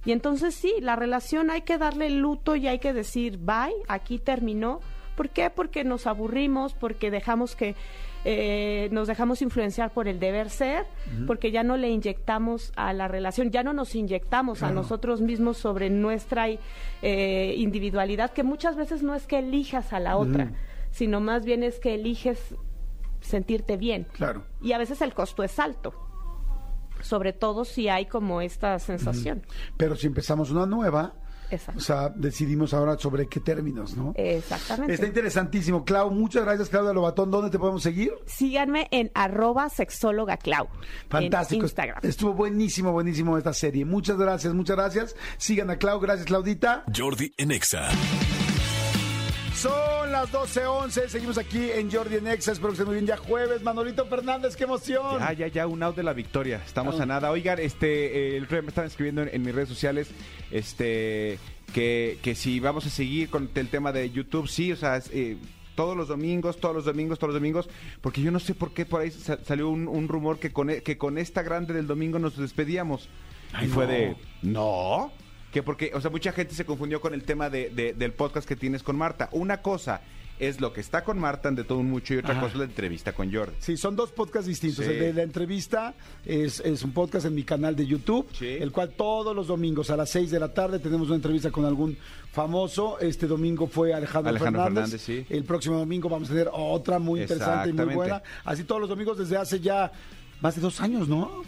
[0.06, 4.18] Y entonces sí, la relación hay que darle luto y hay que decir, bye, aquí
[4.18, 4.80] terminó.
[5.16, 5.50] ¿Por qué?
[5.50, 7.76] Porque nos aburrimos, porque dejamos que
[8.24, 10.86] eh, nos dejamos influenciar por el deber ser,
[11.28, 15.58] porque ya no le inyectamos a la relación, ya no nos inyectamos a nosotros mismos
[15.58, 16.48] sobre nuestra
[17.02, 20.52] eh, individualidad, que muchas veces no es que elijas a la otra,
[20.92, 22.56] sino más bien es que eliges
[23.22, 24.08] sentirte bien.
[24.14, 24.44] Claro.
[24.62, 25.94] Y a veces el costo es alto,
[27.02, 29.44] sobre todo si hay como esta sensación.
[29.78, 31.14] Pero si empezamos una nueva,
[31.50, 31.80] Exacto.
[31.80, 34.14] o sea, decidimos ahora sobre qué términos, ¿no?
[34.16, 34.94] Exactamente.
[34.94, 35.84] Está interesantísimo.
[35.84, 37.30] Clau, muchas gracias, Claudia Lobatón.
[37.30, 38.14] ¿Dónde te podemos seguir?
[38.26, 40.68] Síganme en arroba sexóloga Clau.
[41.10, 41.60] Fantástico.
[41.62, 42.00] En Instagram.
[42.04, 43.86] Estuvo buenísimo, buenísimo esta serie.
[43.86, 45.16] Muchas gracias, muchas gracias.
[45.38, 46.00] Sigan a Clau.
[46.00, 46.84] Gracias, Claudita.
[46.96, 47.90] Jordi en Exa.
[49.62, 51.08] Son las 12.11.
[51.08, 52.52] Seguimos aquí en Jordi en Exa.
[52.54, 53.06] Espero que estén muy bien.
[53.06, 53.62] Ya jueves.
[53.62, 55.20] Manolito Fernández, qué emoción.
[55.20, 56.62] Ya, ya, ya, un out de la victoria.
[56.66, 57.04] Estamos Ah.
[57.04, 57.30] a nada.
[57.32, 60.10] Oigan, este, eh, el otro día me estaban escribiendo en, en mis redes sociales,
[60.50, 61.38] este,
[61.74, 65.38] que, que si vamos a seguir con el tema de YouTube, sí, o sea, eh,
[65.76, 67.70] todos los domingos, todos los domingos, todos los domingos,
[68.02, 70.70] porque yo no sé por qué por ahí sa- salió un, un rumor que con,
[70.72, 73.10] e- que con esta grande del domingo nos despedíamos.
[73.54, 73.92] Ay, y fue no.
[73.92, 75.12] de, no,
[75.52, 78.48] que porque, o sea, mucha gente se confundió con el tema de, de- del podcast
[78.48, 79.30] que tienes con Marta.
[79.32, 80.02] Una cosa
[80.40, 82.40] es lo que está con Marta de todo un mucho y otra Ajá.
[82.42, 83.54] cosa es la entrevista con Jordi.
[83.60, 84.84] Sí, son dos podcasts distintos.
[84.86, 84.92] Sí.
[84.92, 85.94] El de la entrevista
[86.26, 89.98] es, es un podcast en mi canal de YouTube, el cual todos los domingos a
[89.98, 91.96] las 6 de la tarde tenemos una entrevista con algún
[92.32, 92.98] famoso.
[93.00, 95.02] Este domingo fue Alejandro, Alejandro Fernández.
[95.02, 95.36] Fernández, sí.
[95.36, 98.24] El próximo domingo vamos a tener otra muy interesante y muy buena.
[98.44, 99.92] Así todos los domingos desde hace ya
[100.42, 101.44] más de dos años, ¿no?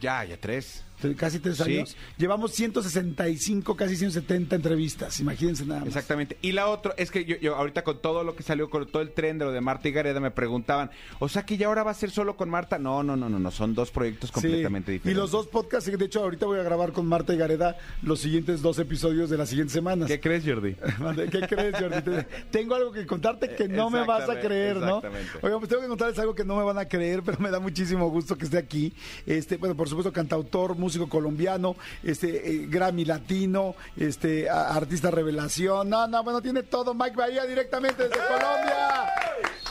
[0.00, 0.84] Ya, ya tres.
[1.14, 1.76] Casi tres Sí.
[1.78, 1.96] años.
[2.18, 5.20] Llevamos 165, casi 170 entrevistas.
[5.20, 5.88] Imagínense nada más.
[5.88, 6.36] Exactamente.
[6.42, 9.02] Y la otra es que yo, yo ahorita con todo lo que salió, con todo
[9.02, 11.82] el tren de lo de Marta y Gareda, me preguntaban, o sea que ya ahora
[11.82, 12.78] va a ser solo con Marta.
[12.78, 15.12] No, no, no, no, no, son dos proyectos completamente Sí, diferentes.
[15.12, 18.20] Y los dos podcasts, de hecho, ahorita voy a grabar con Marta y Gareda los
[18.20, 20.08] siguientes dos episodios de las siguientes semanas.
[20.08, 20.74] ¿Qué crees, Jordi?
[21.30, 22.02] ¿Qué crees, Jordi?
[22.02, 25.02] Te- Tengo algo que contarte que no me vas a creer, ¿no?
[25.42, 27.60] Oigan, pues tengo que contarles algo que no me van a creer, pero me da
[27.60, 28.92] muchísimo gusto que esté aquí.
[29.26, 35.88] Este, bueno, por supuesto, cantautor, músico colombiano, este, eh, Grammy latino, este, a- artista revelación.
[35.90, 36.94] No, no, bueno, tiene todo.
[36.94, 39.10] Mike Bahía directamente desde Colombia.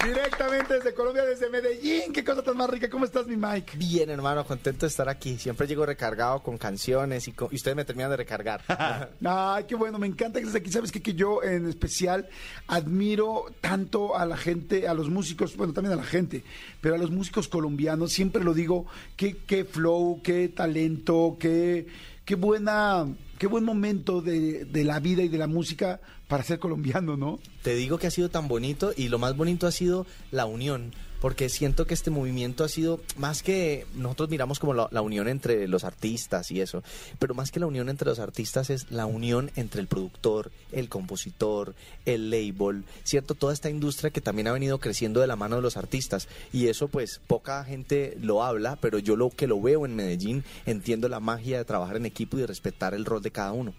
[0.03, 2.13] Directamente desde Colombia, desde Medellín.
[2.13, 2.89] Qué cosa tan más rica.
[2.89, 3.75] ¿Cómo estás, mi Mike?
[3.77, 5.37] Bien, hermano, contento de estar aquí.
[5.39, 8.61] Siempre llego recargado con canciones y, co- y ustedes me terminan de recargar.
[9.25, 10.71] Ay, qué bueno, me encanta que estés aquí.
[10.71, 11.01] Sabes qué?
[11.01, 12.27] que yo en especial
[12.67, 16.43] admiro tanto a la gente, a los músicos, bueno, también a la gente,
[16.81, 18.85] pero a los músicos colombianos, siempre lo digo,
[19.15, 21.87] qué, qué flow, qué talento, qué,
[22.25, 23.07] qué buena,
[23.39, 27.39] qué buen momento de, de la vida y de la música para ser colombiano, ¿no?
[27.61, 30.93] Te digo que ha sido tan bonito y lo más bonito ha sido la unión.
[31.21, 35.67] Porque siento que este movimiento ha sido más que nosotros miramos como la, unión entre
[35.67, 36.83] los artistas y eso,
[37.17, 40.87] pero más que la unión entre los artistas es la unión entre el productor, el
[40.87, 41.73] compositor,
[42.05, 45.63] el label, cierto, toda esta industria que también ha venido creciendo de la mano de
[45.63, 49.85] los artistas y eso pues poca gente lo habla, pero yo lo que lo veo
[49.85, 53.31] en Medellín entiendo la magia de trabajar en equipo y de respetar el rol de
[53.31, 53.73] cada uno.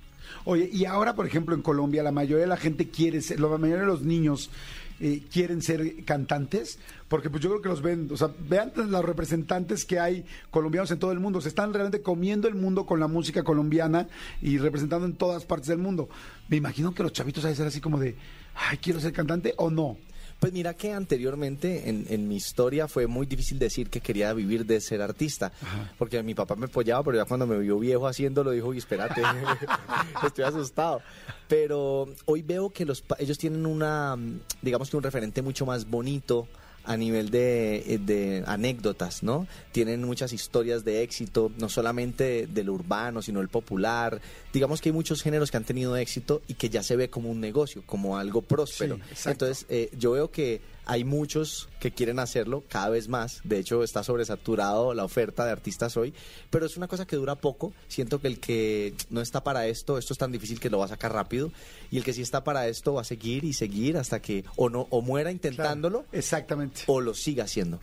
[0.44, 3.48] Oye, y ahora, por ejemplo, en Colombia, la mayoría de la gente quiere ser, la
[3.48, 4.50] mayoría de los niños
[4.98, 9.04] eh, quieren ser cantantes, porque pues yo creo que los ven, o sea, vean los
[9.04, 12.98] representantes que hay colombianos en todo el mundo, se están realmente comiendo el mundo con
[12.98, 14.08] la música colombiana
[14.40, 16.08] y representando en todas partes del mundo.
[16.48, 18.16] Me imagino que los chavitos hay ser así como de,
[18.54, 19.98] ay, quiero ser cantante o no.
[20.40, 24.66] Pues mira que anteriormente en, en mi historia fue muy difícil decir que quería vivir
[24.66, 25.50] de ser artista,
[25.98, 29.22] porque mi papá me apoyaba, pero ya cuando me vio viejo haciéndolo dijo, "Uy, espérate,
[30.26, 31.00] estoy asustado.
[31.48, 34.16] Pero hoy veo que los ellos tienen una,
[34.60, 36.46] digamos que un referente mucho más bonito
[36.86, 39.46] a nivel de, eh, de anécdotas, ¿no?
[39.72, 44.20] Tienen muchas historias de éxito, no solamente del urbano, sino el popular.
[44.52, 47.30] Digamos que hay muchos géneros que han tenido éxito y que ya se ve como
[47.30, 48.98] un negocio, como algo próspero.
[49.14, 49.28] Sí.
[49.28, 53.40] Entonces, eh, yo veo que hay muchos que quieren hacerlo cada vez más.
[53.44, 56.14] De hecho, está sobresaturado la oferta de artistas hoy,
[56.48, 57.72] pero es una cosa que dura poco.
[57.88, 60.86] Siento que el que no está para esto, esto es tan difícil que lo va
[60.86, 61.52] a sacar rápido,
[61.90, 64.70] y el que sí está para esto va a seguir y seguir hasta que o
[64.70, 67.80] no o muera intentándolo, exactamente, o lo siga haciendo.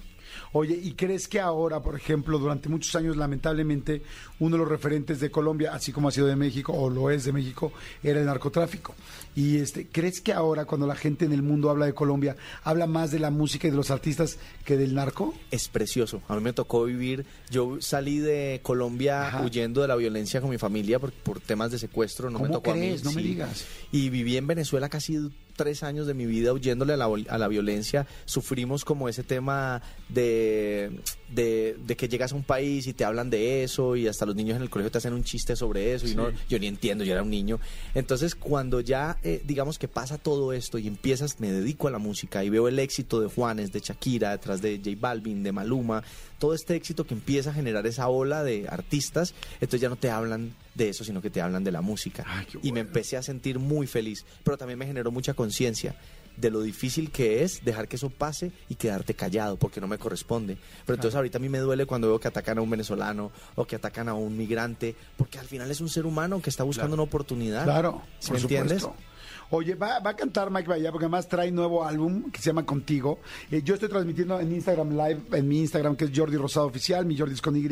[0.52, 4.02] Oye, ¿y crees que ahora, por ejemplo, durante muchos años, lamentablemente,
[4.40, 7.26] uno de los referentes de Colombia, así como ha sido de México, o lo es
[7.26, 7.72] de México,
[8.04, 8.96] era el narcotráfico?
[9.36, 12.86] Y este, ¿crees que ahora, cuando la gente en el mundo habla de Colombia, habla
[12.88, 15.34] más de la música y de los artistas que del narco?
[15.52, 16.22] Es precioso.
[16.28, 17.26] A mí me tocó vivir.
[17.50, 19.42] Yo salí de Colombia Ajá.
[19.44, 22.30] huyendo de la violencia con mi familia por, por temas de secuestro.
[22.30, 23.04] No me ¿Cómo tocó a crees?
[23.04, 23.10] mí.
[23.10, 23.66] No me digas.
[23.92, 25.18] Y viví en Venezuela casi
[25.56, 28.06] tres años de mi vida huyéndole a la, vol- a la violencia.
[28.26, 31.00] Sufrimos como ese tema de,
[31.30, 34.36] de, de que llegas a un país y te hablan de eso y hasta los
[34.36, 37.04] niños en el colegio te hacen un chiste sobre eso y no, yo ni entiendo,
[37.04, 37.60] yo era un niño.
[37.96, 42.00] Entonces cuando ya eh, digamos que pasa todo esto y empiezas, me dedico a la
[42.00, 46.04] música y veo el éxito de Juanes, de Shakira, detrás de J Balvin, de Maluma,
[46.40, 50.10] todo este éxito que empieza a generar esa ola de artistas, entonces ya no te
[50.10, 52.26] hablan de eso, sino que te hablan de la música.
[52.62, 55.96] Y me empecé a sentir muy feliz, pero también me generó mucha conciencia
[56.38, 59.98] de lo difícil que es dejar que eso pase y quedarte callado porque no me
[59.98, 60.58] corresponde.
[60.86, 63.66] Pero entonces ahorita a mí me duele cuando veo que atacan a un venezolano o
[63.66, 66.96] que atacan a un migrante, porque al final es un ser humano que está buscando
[66.96, 67.66] una oportunidad.
[67.66, 68.82] Claro, ¿Sí por me entiendes?
[68.82, 69.13] supuesto.
[69.50, 72.66] Oye, va, va a cantar Mike Bahía porque además trae nuevo álbum que se llama
[72.66, 73.20] Contigo.
[73.52, 77.06] Eh, yo estoy transmitiendo en Instagram Live, en mi Instagram que es Jordi Rosado Oficial,
[77.06, 77.68] mi Jordi es con Y,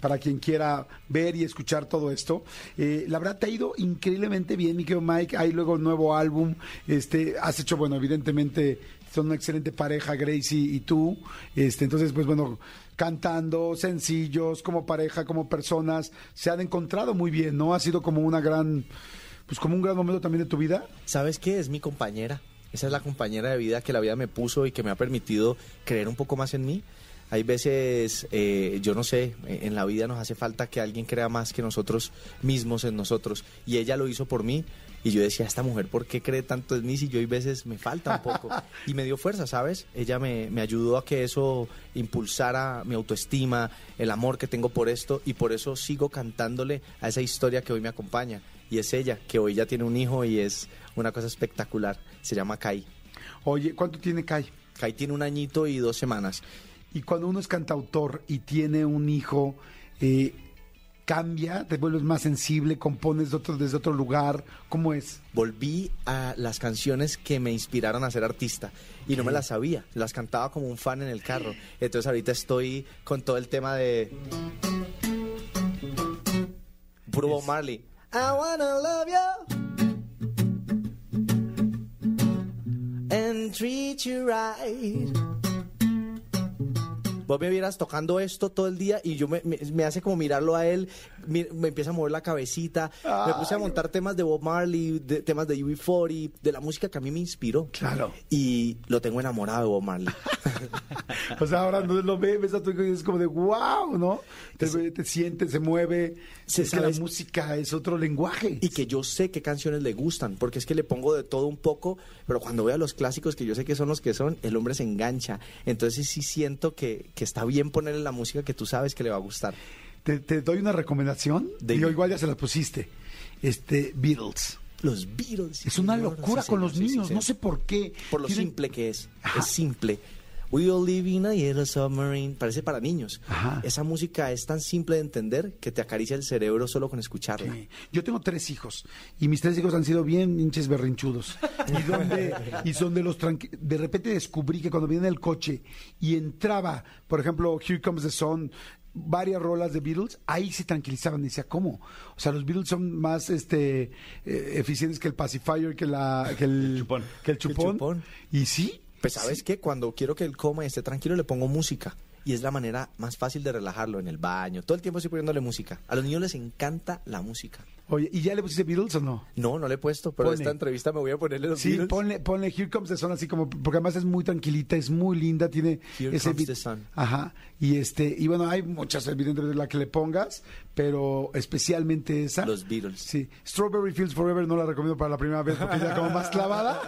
[0.00, 2.44] para quien quiera ver y escuchar todo esto.
[2.76, 5.36] Eh, la verdad te ha ido increíblemente bien, mi querido Mike.
[5.36, 6.54] Hay luego nuevo álbum.
[6.86, 8.78] Este, has hecho, bueno, evidentemente
[9.12, 11.16] son una excelente pareja, Gracie y tú.
[11.54, 12.58] Este, entonces, pues bueno,
[12.96, 17.74] cantando, sencillos, como pareja, como personas, se han encontrado muy bien, ¿no?
[17.74, 18.84] Ha sido como una gran,
[19.46, 20.86] pues como un gran momento también de tu vida.
[21.04, 21.58] ¿Sabes qué?
[21.58, 22.40] Es mi compañera.
[22.72, 24.96] Esa es la compañera de vida que la vida me puso y que me ha
[24.96, 26.82] permitido creer un poco más en mí.
[27.30, 31.06] Hay veces, eh, yo no sé, eh, en la vida nos hace falta que alguien
[31.06, 33.44] crea más que nosotros mismos en nosotros.
[33.66, 34.64] Y ella lo hizo por mí.
[35.02, 37.64] Y yo decía, esta mujer, ¿por qué cree tanto en mí si yo hay veces
[37.66, 38.50] me falta un poco?
[38.86, 39.86] Y me dio fuerza, ¿sabes?
[39.94, 44.88] Ella me, me ayudó a que eso impulsara mi autoestima, el amor que tengo por
[44.88, 45.22] esto.
[45.24, 48.40] Y por eso sigo cantándole a esa historia que hoy me acompaña.
[48.70, 51.98] Y es ella, que hoy ya tiene un hijo y es una cosa espectacular.
[52.22, 52.84] Se llama Kai.
[53.44, 54.46] Oye, ¿cuánto tiene Kai?
[54.78, 56.42] Kai tiene un añito y dos semanas.
[56.92, 59.54] Y cuando uno es cantautor y tiene un hijo,
[60.00, 60.34] eh,
[61.04, 64.44] cambia, te vuelves más sensible, compones de otro, desde otro lugar.
[64.68, 65.20] ¿Cómo es?
[65.32, 68.72] Volví a las canciones que me inspiraron a ser artista
[69.06, 71.54] y no me las sabía, las cantaba como un fan en el carro.
[71.80, 74.12] Entonces ahorita estoy con todo el tema de
[77.10, 77.84] puro Marley.
[78.16, 79.26] I wanna love you
[83.10, 85.08] and treat you right.
[87.26, 90.14] Vos me vieras tocando esto todo el día y yo me, me- me hace como
[90.16, 90.88] mirarlo a él,
[91.26, 92.90] me empieza a mover la cabecita,
[93.26, 96.88] me puse a montar temas de Bob Marley, de- temas de UB40, de la música
[96.88, 97.68] que a mí me inspiró.
[97.72, 98.12] Claro.
[98.30, 100.08] Y lo tengo enamorado de Bob Marley.
[101.40, 103.96] O sea, ahora no lo ves, ves a tu hijo y es como de wow,
[103.98, 104.20] ¿no?
[104.56, 106.14] Te, ve, te siente, se mueve.
[106.46, 108.58] Sí, es que la música es otro lenguaje.
[108.60, 111.46] y que yo sé qué canciones le gustan, porque es que le pongo de todo
[111.46, 114.14] un poco, pero cuando veo a los clásicos que yo sé que son los que
[114.14, 115.40] son, el hombre se engancha.
[115.64, 119.10] Entonces sí siento que, que está bien ponerle la música que tú sabes que le
[119.10, 119.54] va a gustar.
[120.06, 121.50] Te, te doy una recomendación.
[121.60, 121.74] Dime.
[121.74, 122.88] Digo, igual ya se la pusiste.
[123.42, 124.56] Este, Beatles.
[124.82, 125.66] Los Beatles.
[125.66, 127.14] Es una locura sí, con los sí, niños, sí.
[127.14, 127.92] no sé por qué.
[128.08, 129.08] Por lo Tienen- simple que es.
[129.36, 129.98] Es simple.
[130.52, 132.36] We all live in a yellow submarine.
[132.36, 133.20] Parece para niños.
[133.26, 133.60] Ajá.
[133.64, 137.52] Esa música es tan simple de entender que te acaricia el cerebro solo con escucharla.
[137.52, 137.68] Sí.
[137.90, 138.84] Yo tengo tres hijos
[139.18, 141.36] y mis tres hijos han sido bien hinches berrinchudos.
[141.66, 142.32] Y donde,
[142.64, 145.64] y son de los tranqui- de repente descubrí que cuando venía en el coche
[145.98, 148.52] y entraba, por ejemplo, Here Comes the Sun,
[148.96, 151.22] varias rolas de Beatles, ahí se tranquilizaban.
[151.22, 151.80] Decía, ¿cómo?
[152.16, 153.90] O sea, los Beatles son más este
[154.24, 157.04] eh, eficientes que el pacifier, que, la, que, el, chupón.
[157.22, 157.72] que el chupón.
[157.74, 158.02] chupón.
[158.32, 158.80] Y sí.
[159.00, 161.96] Pues sabes qué, cuando quiero que él coma y esté tranquilo le pongo música.
[162.24, 164.62] Y es la manera más fácil de relajarlo en el baño.
[164.62, 165.80] Todo el tiempo estoy poniéndole música.
[165.86, 167.64] A los niños les encanta la música.
[167.88, 169.24] Oye, ¿y ya le pusiste Beatles o no?
[169.36, 170.42] No, no le he puesto, pero Ponle.
[170.42, 171.88] esta entrevista me voy a ponerle los Sí, Beatles.
[171.88, 175.16] ponle, ponle Here Comes the Sun así como, porque además es muy tranquilita, es muy
[175.18, 176.84] linda, tiene Here ese Comes the Sun.
[176.96, 177.32] Ajá.
[177.60, 180.42] Y este, y bueno, hay muchas evidentemente la que le pongas,
[180.74, 182.44] pero especialmente esa.
[182.44, 183.00] Los Beatles.
[183.00, 183.28] Sí.
[183.46, 186.80] Strawberry Fields Forever no la recomiendo para la primera vez porque ya como más clavada.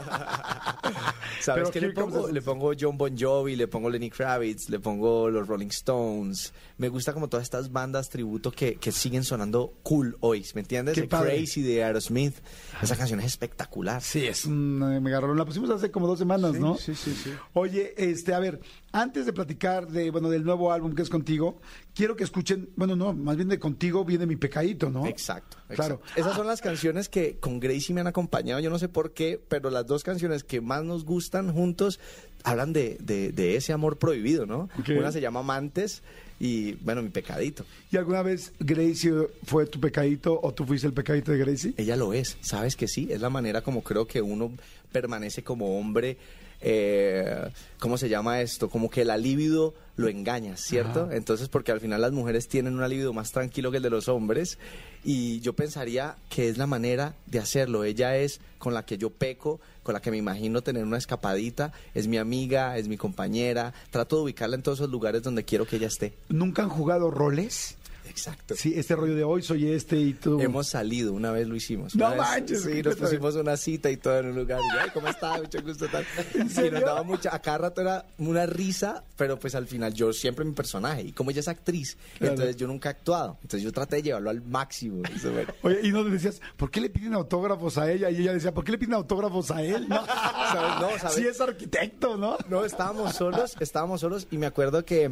[1.41, 2.27] ¿Sabes qué le pongo?
[2.27, 6.53] the- Le pongo John Bon Jovi, le pongo Lenny Kravitz, le pongo los Rolling Stones.
[6.79, 10.95] Me gusta como todas estas bandas tributo que, que siguen sonando cool hoy, ¿me entiendes?
[10.95, 11.37] Qué The padre.
[11.37, 12.37] Crazy de Aerosmith.
[12.81, 14.01] Esa canción es espectacular.
[14.01, 15.37] Sí, es eh, mega rolón.
[15.39, 16.77] La pusimos hace como dos semanas, ¿no?
[16.79, 17.33] sí, sí, sí.
[17.53, 18.61] Oye, este, a ver,
[18.93, 21.61] antes de platicar de, bueno, del nuevo álbum que es contigo,
[21.95, 25.05] quiero que escuchen, bueno, no, más bien de contigo viene mi pecadito, ¿no?
[25.07, 25.57] Exacto.
[25.69, 25.97] Claro.
[25.97, 26.21] exacto.
[26.21, 29.43] Esas son las canciones que con Gracie me han acompañado, yo no sé por qué,
[29.49, 31.99] pero las dos canciones que más nos gustan juntos
[32.45, 34.69] hablan de, de- de ese amor prohibido, ¿no?
[34.79, 34.91] Ok.
[34.97, 36.05] Una se llama Amantes
[36.41, 37.65] y, bueno, mi pecadito.
[37.91, 39.13] ¿Y alguna vez Gracie
[39.45, 41.75] fue tu pecadito o tú fuiste el pecadito de Gracie?
[41.77, 44.53] Ella lo es, sabes que sí, es la manera como creo que uno
[44.93, 46.17] permanece como hombre.
[46.61, 48.69] Eh, ¿Cómo se llama esto?
[48.69, 51.05] Como que la libido lo engaña, ¿cierto?
[51.05, 51.17] Ajá.
[51.17, 54.09] Entonces, porque al final las mujeres tienen un libido más tranquilo que el de los
[54.09, 54.59] hombres,
[55.05, 57.85] y yo pensaría que es la manera de hacerlo.
[57.85, 61.73] Ella es con la que yo peco, con la que me imagino tener una escapadita,
[61.95, 65.67] es mi amiga, es mi compañera, trato de ubicarla en todos esos lugares donde quiero
[65.67, 66.15] que ella esté.
[66.29, 67.78] ¿Nunca han jugado roles?
[68.19, 68.55] Exacto.
[68.57, 70.41] Sí, este rollo de hoy soy este y tú.
[70.41, 71.95] Hemos salido, una vez lo hicimos.
[71.95, 74.61] No vez, manches, Sí, ¿qué nos pusimos una cita y todo en un lugar.
[74.61, 75.39] Y, Ay, ¿cómo está?
[75.39, 75.87] Mucho gusto.
[75.89, 76.05] Tal.
[76.35, 80.13] Y nos daba mucha, a cada rato era una risa, pero pues al final yo
[80.13, 81.03] siempre mi personaje.
[81.03, 82.35] Y como ella es actriz, Claro.
[82.35, 83.39] entonces yo nunca he actuado.
[83.43, 85.03] Entonces yo traté de llevarlo al máximo.
[85.15, 85.53] Eso, bueno.
[85.63, 88.11] Oye, y no le decías, ¿por qué le piden autógrafos a ella?
[88.11, 89.89] Y ella decía, ¿por qué le piden autógrafos a él?
[89.89, 90.81] No, ¿Sabes?
[90.81, 91.15] No, ¿sabes?
[91.17, 92.37] Sí, es arquitecto, ¿no?
[92.49, 95.11] No, estábamos solos, estábamos solos y me acuerdo que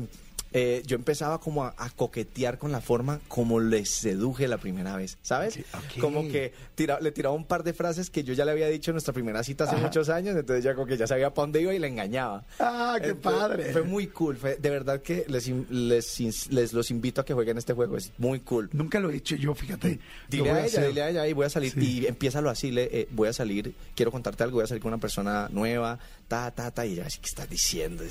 [0.53, 4.97] eh, yo empezaba como a, a coquetear con la forma como le seduje la primera
[4.97, 5.59] vez, ¿sabes?
[5.59, 6.01] ok.
[6.01, 8.91] Como que tira- le tiraba un par de frases que yo ya le había dicho
[8.91, 9.85] en nuestra primera cita hace Ajá.
[9.85, 12.45] muchos años, entonces ya como que ya sabía para dónde iba y le engañaba.
[12.59, 13.73] Ah, qué Entonces, padre.
[13.73, 17.59] Fue muy cool, fue, de verdad que les, les, les los invito a que jueguen
[17.59, 18.71] este juego, es muy cool.
[18.73, 19.99] Nunca lo he hecho yo, fíjate.
[20.29, 21.73] Dile a ella, dile a ella y voy a salir.
[21.73, 22.01] Sí.
[22.03, 24.93] Y empiézalo así, le, eh, voy a salir, quiero contarte algo, voy a salir con
[24.93, 25.99] una persona nueva,
[26.29, 28.05] ta, ta, ta, y así, ¿qué estás diciendo?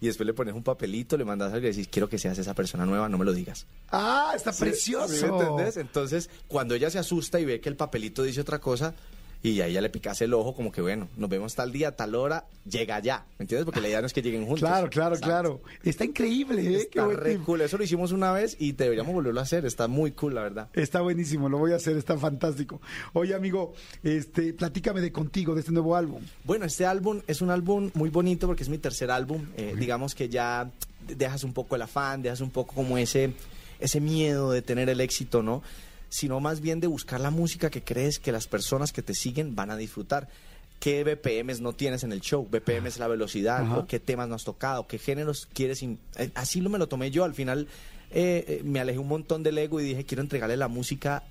[0.00, 2.38] Y después le pones un papelito, le mandas algo y le decís, quiero que seas
[2.38, 3.66] esa persona nueva, no me lo digas.
[3.90, 4.60] Ah, está ¿Sí?
[4.60, 5.08] precioso.
[5.14, 5.76] ¿Sí entendés?
[5.76, 8.94] Entonces, cuando ella se asusta y ve que el papelito dice otra cosa,
[9.42, 12.14] y ahí ya le picas el ojo, como que bueno, nos vemos tal día, tal
[12.16, 13.24] hora, llega ya.
[13.38, 13.64] ¿Me entiendes?
[13.64, 14.60] Porque la idea no es que lleguen juntos.
[14.60, 15.62] Claro, claro, claro.
[15.84, 16.88] Está increíble, ¿eh?
[16.90, 17.44] Qué Está re tip.
[17.44, 17.60] cool.
[17.60, 19.64] Eso lo hicimos una vez y deberíamos volverlo a hacer.
[19.64, 20.68] Está muy cool, la verdad.
[20.72, 22.80] Está buenísimo, lo voy a hacer, está fantástico.
[23.12, 26.20] Oye, amigo, este, platícame de contigo, de este nuevo álbum.
[26.44, 29.46] Bueno, este álbum es un álbum muy bonito porque es mi tercer álbum.
[29.56, 30.70] Eh, digamos que ya
[31.06, 33.32] dejas un poco el afán, dejas un poco como ese,
[33.78, 35.62] ese miedo de tener el éxito, ¿no?
[36.08, 39.54] Sino más bien de buscar la música que crees que las personas que te siguen
[39.54, 40.28] van a disfrutar.
[40.80, 42.46] ¿Qué BPMs no tienes en el show?
[42.48, 43.78] BPM es la velocidad, Ajá.
[43.78, 45.82] o qué temas no has tocado, qué géneros quieres.
[45.82, 45.96] eh,
[46.34, 47.24] Así lo me lo tomé yo.
[47.24, 47.66] Al final
[48.10, 51.24] eh, eh, me alejé un montón del ego y dije, quiero entregarle la música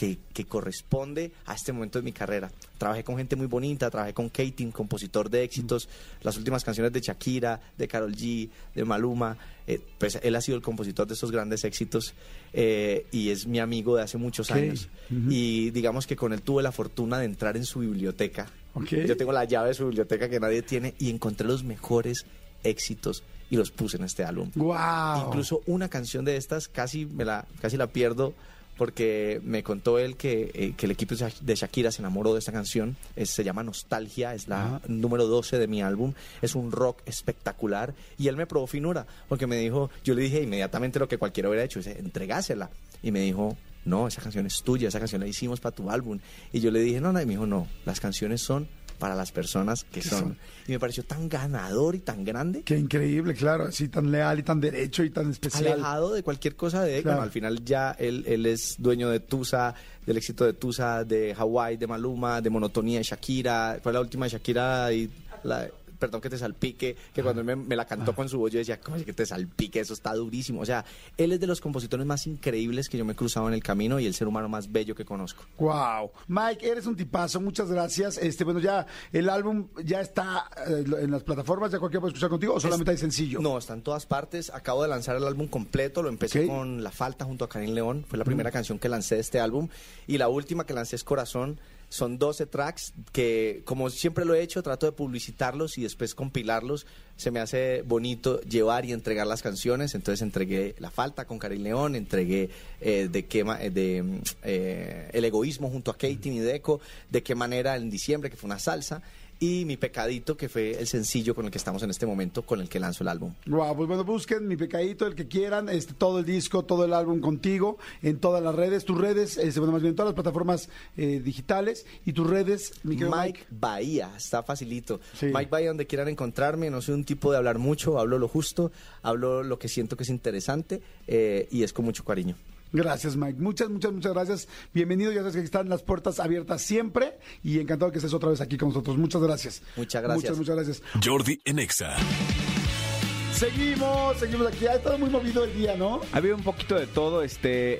[0.00, 2.50] que, que corresponde a este momento de mi carrera.
[2.78, 5.90] Trabajé con gente muy bonita, trabajé con Katin, compositor de éxitos,
[6.22, 9.36] las últimas canciones de Shakira, de Carol G, de Maluma,
[9.66, 12.14] eh, pues él ha sido el compositor de esos grandes éxitos
[12.54, 14.56] eh, y es mi amigo de hace muchos Ok.
[14.56, 14.88] años.
[15.28, 18.46] Y digamos que con él tuve la fortuna de entrar en su biblioteca.
[18.72, 18.88] Ok.
[19.06, 22.24] Yo tengo la llave de su biblioteca que nadie tiene y encontré los mejores
[22.64, 24.50] éxitos y los puse en este álbum.
[24.54, 25.26] Wow.
[25.26, 28.32] Incluso una canción de estas casi me la casi la pierdo
[28.80, 32.32] porque me contó él que, eh, que el equipo de Sha- de Shakira se enamoró
[32.32, 32.96] de esta canción.
[33.14, 36.14] Es- se llama Nostalgia, es la número 12 de mi álbum.
[36.40, 40.42] Es un rock espectacular y él me probó finura porque me dijo, yo le dije
[40.42, 42.70] inmediatamente lo que cualquiera hubiera hecho, dice, entregásela.
[43.02, 46.18] Y me dijo, no, esa canción es tuya, esa canción la hicimos para tu álbum.
[46.50, 48.66] Y yo le dije, no, no, y me dijo, no, las canciones son
[49.00, 50.18] para las personas que ¿Qué son.
[50.20, 50.38] son?
[50.68, 54.42] Y me pareció tan ganador y tan grande Qué increíble, claro, así tan leal y
[54.44, 55.72] tan derecho y tan especial.
[55.72, 57.16] alejado de cualquier cosa de Claro.
[57.16, 59.74] bueno, al final ya él, él es dueño de Tusa,
[60.06, 63.80] del éxito de Tusa, de Hawaii, de Maluma, de Monotonía de Shakira.
[63.82, 65.10] Fue la última de Shakira y
[65.42, 65.68] la
[66.00, 68.58] perdón que te salpique, que cuando él me, me la cantó con su voz yo
[68.58, 69.78] decía, ¿cómo es que te salpique?
[69.78, 70.60] Eso está durísimo.
[70.60, 70.84] O sea,
[71.16, 74.00] él es de los compositores más increíbles que yo me he cruzado en el camino
[74.00, 75.44] y el ser humano más bello que conozco.
[75.58, 76.10] Wow.
[76.26, 78.18] Mike, eres un tipazo, muchas gracias.
[78.18, 82.30] Este, bueno, ya el álbum ya está eh, en las plataformas, ya cualquiera puede escuchar
[82.30, 83.40] contigo o solamente hay sencillo.
[83.40, 84.50] No, está en todas partes.
[84.50, 86.02] Acabo de lanzar el álbum completo.
[86.02, 88.04] Lo empecé con La Falta junto a Karim León.
[88.08, 89.68] Fue la primera canción que lancé de este álbum.
[90.06, 91.60] Y la última que lancé es Corazón.
[91.90, 96.86] Son 12 tracks que, como siempre lo he hecho, trato de publicitarlos y después compilarlos.
[97.16, 99.96] Se me hace bonito llevar y entregar las canciones.
[99.96, 102.48] Entonces entregué La Falta con Karim León, entregué
[102.80, 106.80] eh, de qué eh, de, mm, eh, El Egoísmo junto a Katie Deco,
[107.10, 109.02] de qué manera en diciembre, que fue una salsa.
[109.42, 112.60] Y Mi Pecadito, que fue el sencillo con el que estamos en este momento, con
[112.60, 113.32] el que lanzo el álbum.
[113.46, 116.92] Wow, pues bueno, busquen mi pecadito, el que quieran, este, todo el disco, todo el
[116.92, 120.14] álbum contigo, en todas las redes, tus redes, este, bueno, más bien en todas las
[120.14, 120.68] plataformas
[120.98, 125.00] eh, digitales y tus redes, mi Mike Bahía, está facilito.
[125.18, 125.26] Sí.
[125.34, 128.72] Mike Bahía, donde quieran encontrarme, no soy un tipo de hablar mucho, hablo lo justo,
[129.02, 132.36] hablo lo que siento que es interesante eh, y es con mucho cariño.
[132.72, 133.40] Gracias, Mike.
[133.40, 134.48] Muchas, muchas, muchas gracias.
[134.72, 135.10] Bienvenido.
[135.12, 138.56] Ya sabes que están las puertas abiertas siempre y encantado que estés otra vez aquí
[138.56, 138.96] con nosotros.
[138.96, 139.62] Muchas gracias.
[139.76, 140.22] Muchas gracias.
[140.36, 140.82] Muchas, muchas gracias.
[141.04, 141.96] Jordi en Exa.
[143.32, 144.66] Seguimos, seguimos aquí.
[144.66, 146.00] Ha estado muy movido el día, ¿no?
[146.12, 147.78] Había un poquito de todo, este,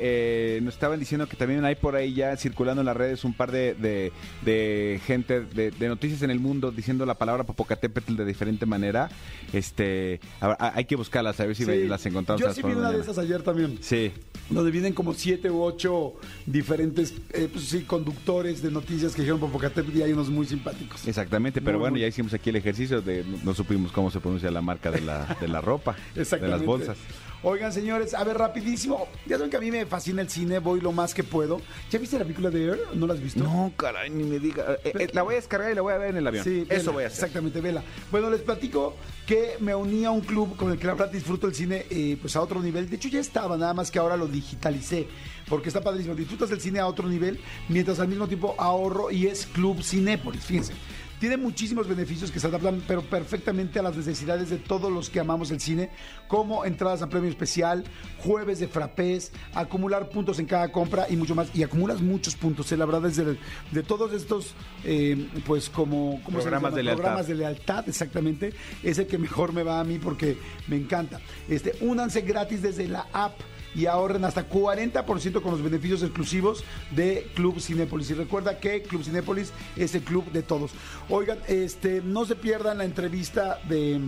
[0.57, 3.35] eh, nos estaban diciendo que también hay por ahí ya circulando en las redes un
[3.35, 4.11] par de, de,
[4.43, 9.11] de gente de, de noticias en el mundo diciendo la palabra Popocatépetl de diferente manera.
[9.53, 11.85] Este, a- a- hay que buscarlas, a ver si Sí.
[11.87, 12.41] las encontramos.
[12.41, 13.79] Yo sí vi una de esas ayer también.
[13.83, 14.13] Sí.
[14.51, 19.39] Donde vienen como siete u ocho diferentes eh, pues, sí, conductores de noticias que dijeron
[19.41, 21.07] Popocatépetl y hay unos muy simpáticos.
[21.07, 24.19] Exactamente, pero Muy, bueno, muy- ya hicimos aquí el ejercicio de no, supimos cómo se
[24.21, 26.99] pronuncia la marca de la, de la ropa, de las bolsas.
[27.43, 29.09] Oigan, señores, a ver, rapidísimo.
[29.27, 31.61] Ya saben que a mí me fascina el cine, voy lo más que puedo.
[31.91, 32.81] ¿Ya viste la película de Air?
[32.93, 33.43] ¿No la has visto?
[33.43, 34.77] No, caray, ni me diga.
[34.85, 36.45] Eh, eh, la voy a descargar y la voy a ver en el avión.
[36.45, 37.25] Sí, Eso vela, voy a hacer.
[37.25, 37.83] Exactamente, vela.
[38.11, 38.95] Bueno, les platico
[39.27, 42.19] que me uní a un club con el que la verdad disfruto el cine eh,
[42.21, 42.91] pues a otro nivel.
[42.91, 45.09] De hecho, ya estaba, nada más que ahora lo digitalicé.
[45.49, 46.15] Porque está padrísimo.
[46.15, 50.45] Disfrutas el cine a otro nivel, mientras al mismo tiempo ahorro y es Club Cinépolis.
[50.45, 50.75] Fíjense.
[51.21, 55.21] Tiene muchísimos beneficios que se adaptan, pero perfectamente a las necesidades de todos los que
[55.21, 55.91] amamos el cine,
[56.27, 57.85] como entradas a premio especial,
[58.25, 61.55] jueves de frappés, acumular puntos en cada compra y mucho más.
[61.55, 63.37] Y acumulas muchos puntos, eh, la verdad, es de,
[63.71, 67.03] de todos estos, eh, pues como ¿cómo se les Programas de lealtad.
[67.03, 71.21] Programas de lealtad, exactamente, es el que mejor me va a mí porque me encanta.
[71.51, 73.39] Este, únanse gratis desde la app
[73.75, 78.11] y ahorren hasta 40% con los beneficios exclusivos de Club Cinépolis.
[78.11, 80.73] Y recuerda que Club Cinépolis es el club de todos.
[81.09, 84.01] Oigan, este, no se pierdan la entrevista de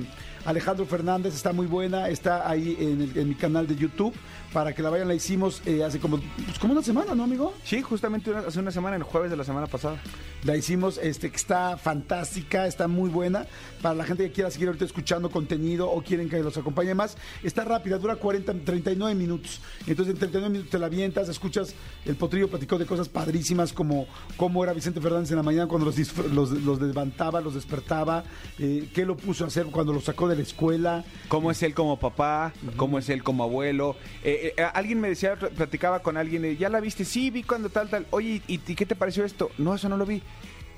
[0.45, 4.13] Alejandro Fernández, está muy buena, está ahí en, el- en mi canal de YouTube.
[4.53, 7.55] Para que la vayan, la hicimos eh, hace como, pues, como una semana, ¿no, amigo?
[7.65, 9.99] Sí, justamente una- hace una semana, el jueves de la semana pasada.
[10.45, 13.47] La hicimos, este, que está fantástica, está muy buena.
[13.81, 17.17] Para la gente que quiera seguir ahorita escuchando contenido o quieren que los acompañe más,
[17.43, 19.61] está rápida, dura 40, 39 minutos.
[19.87, 21.75] Entonces, en 39 minutos te la avientas, escuchas
[22.05, 25.87] el potrillo platicó de cosas padrísimas como cómo era Vicente Fernández en la mañana cuando
[25.87, 25.97] los,
[26.33, 28.25] los, los levantaba, los despertaba,
[28.59, 31.05] eh, qué lo puso a hacer cuando los sacó de la escuela.
[31.29, 32.53] ¿Cómo es él como papá?
[32.77, 33.97] ¿Cómo es él como abuelo?
[34.25, 37.05] Eh, eh, alguien me decía, platicaba con alguien, eh, ¿ya la viste?
[37.05, 38.07] Sí, vi cuando tal, tal.
[38.11, 39.51] Oye, ¿y, y qué te pareció esto?
[39.59, 40.23] No, eso no lo vi.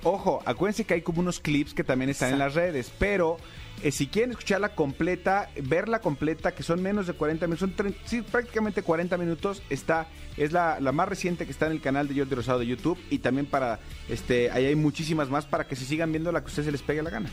[0.03, 3.39] Ojo, acuérdense que hay como unos clips que también están en las redes, pero
[3.83, 7.95] eh, si quieren escucharla completa, verla completa, que son menos de 40 minutos, son tre-
[8.05, 10.07] sí, prácticamente 40 minutos, está,
[10.37, 12.99] es la, la más reciente que está en el canal de Jordi Rosado de YouTube
[13.09, 16.47] y también para, este, ahí hay muchísimas más para que se sigan viendo la que
[16.47, 17.31] a ustedes se les pegue la gana.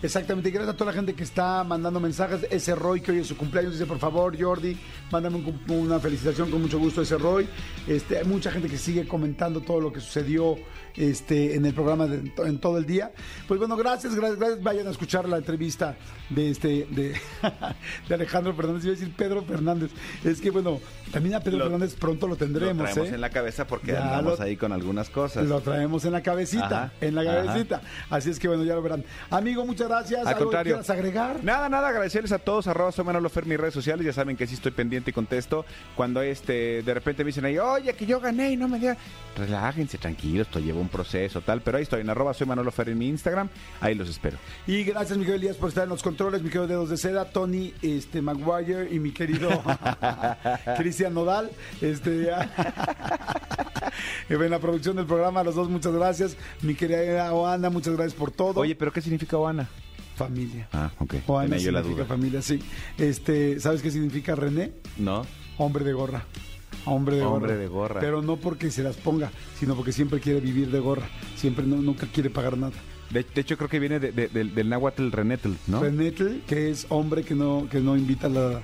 [0.00, 2.46] Exactamente, gracias a toda la gente que está mandando mensajes.
[2.50, 4.76] Ese Roy que hoy es su cumpleaños dice, por favor, Jordi,
[5.10, 7.48] mándame un una felicitación con mucho gusto a ese Roy.
[7.86, 10.56] Este, hay mucha gente que sigue comentando todo lo que sucedió
[10.96, 13.10] este, en el programa de- en todo el día.
[13.48, 14.62] Pues bueno, gracias, gracias, gracias.
[14.62, 15.96] Vayan a escuchar la entrevista
[16.30, 17.14] de este de,
[18.08, 18.84] de Alejandro Fernández.
[18.84, 19.90] Iba a decir Pedro Fernández.
[20.24, 20.78] Es que bueno,
[21.12, 22.76] también a Pedro Lo- Fernández pronto lo tendremos.
[22.76, 23.14] Lo traemos ¿eh?
[23.14, 25.44] en la cabeza porque Ya andamos lo- ahí con algunas cosas.
[25.46, 27.44] Lo traemos en la cabecita, Ajá, en la ajá.
[27.46, 27.82] cabecita.
[28.10, 29.04] Así es que bueno, ya lo verán.
[29.30, 30.20] Amigo, muchas gracias.
[30.20, 30.74] Al ¿Algo que contrario.
[30.74, 31.44] quieras agregar?
[31.44, 34.46] Nada, nada, agradecerles a todos, arroba soy Manolo Fer, mis redes sociales, ya saben que
[34.46, 35.64] sí estoy pendiente y contesto.
[35.96, 38.96] Cuando este de repente me dicen ahí, oye, que yo gané y no me digan,
[39.36, 42.90] relájense, tranquilos, esto lleva un proceso, tal, pero ahí estoy en arroba soy Manolo Fer
[42.90, 43.48] en mi Instagram,
[43.80, 44.38] ahí los espero.
[44.66, 47.72] Y gracias, Miguel Elías, por estar en los controles, mi querido Dedos de Seda, Tony
[47.82, 49.48] este, Maguire y mi querido
[50.76, 51.50] Cristian Nodal.
[51.80, 52.30] Este,
[54.28, 56.36] en la producción del programa, los dos, muchas gracias.
[56.62, 58.60] Mi querida Oana, muchas gracias por todo.
[58.60, 59.68] Oye, pero ¿qué significa Oana?
[60.18, 60.68] Familia.
[60.72, 61.10] Ah, ok.
[61.10, 62.04] Tenía yo la significa duda.
[62.04, 62.58] familia, sí.
[62.98, 64.72] Este, ¿Sabes qué significa René?
[64.98, 65.24] ¿No?
[65.56, 66.24] Hombre de gorra.
[66.84, 67.60] Hombre de Hombre gorra.
[67.60, 68.00] de gorra.
[68.00, 71.08] Pero no porque se las ponga, sino porque siempre quiere vivir de gorra.
[71.36, 72.72] Siempre no, nunca quiere pagar nada.
[73.10, 75.80] De, de hecho, creo que viene de- de- del, del náhuatl renetl, ¿no?
[75.82, 78.62] Renetl, que es hombre que no, que no invita a la.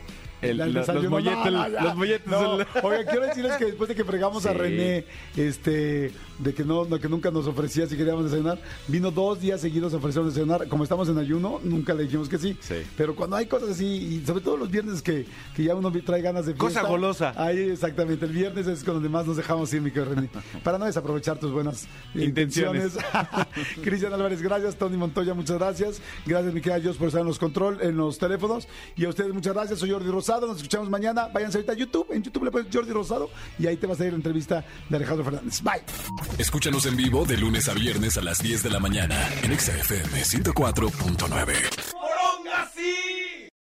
[0.51, 1.03] El- al lo- desayuno.
[1.03, 1.83] los molletes- ya.
[1.83, 2.53] los molletes No.
[2.83, 4.53] Oiga, quiero decirles que después de que fregamos a.
[4.53, 5.05] René,
[5.37, 8.59] este, de que no, no- que nunca nos ofrecía si queríamos desayunar,
[8.89, 10.69] vino dos días seguidos a ofrecernos desayunar.
[10.69, 12.57] Como estamos en ayuno, nunca le dijimos que sí.
[12.61, 12.77] Sí.
[12.97, 16.23] Pero cuando hay cosas así, y sobre todo los viernes que, que ya uno trae
[16.23, 16.81] ganas de fiesta.
[16.81, 17.33] Cosa golosa.
[17.37, 18.25] Ahí, exactamente.
[18.27, 20.29] El viernes es donde más nos dejamos ir, mi querido René.
[20.63, 22.95] Para no desaprovechar tus buenas Intenciones.
[22.97, 23.47] intenciones.
[23.83, 24.77] Cristian Álvarez, gracias.
[24.77, 26.01] Tony Montoya, muchas gracias.
[26.27, 28.67] Gracias, mi querida Dios, por estar en los control, en los teléfonos.
[28.97, 29.79] Y a ustedes, muchas gracias.
[29.79, 30.34] Soy Jordi Rosado.
[30.41, 31.29] Nos escuchamos mañana.
[31.33, 32.07] Váyanse ahorita a YouTube.
[32.11, 34.97] En YouTube le pones Jordi Rosado y ahí te va a salir la entrevista de
[34.97, 35.63] Alejandro Fernández.
[35.63, 35.83] Bye.
[36.39, 40.23] Escúchanos en vivo de lunes a viernes a las 10 de la mañana en XFM
[40.23, 41.93] 104.9.
[41.93, 43.44] ¡Poronga sí!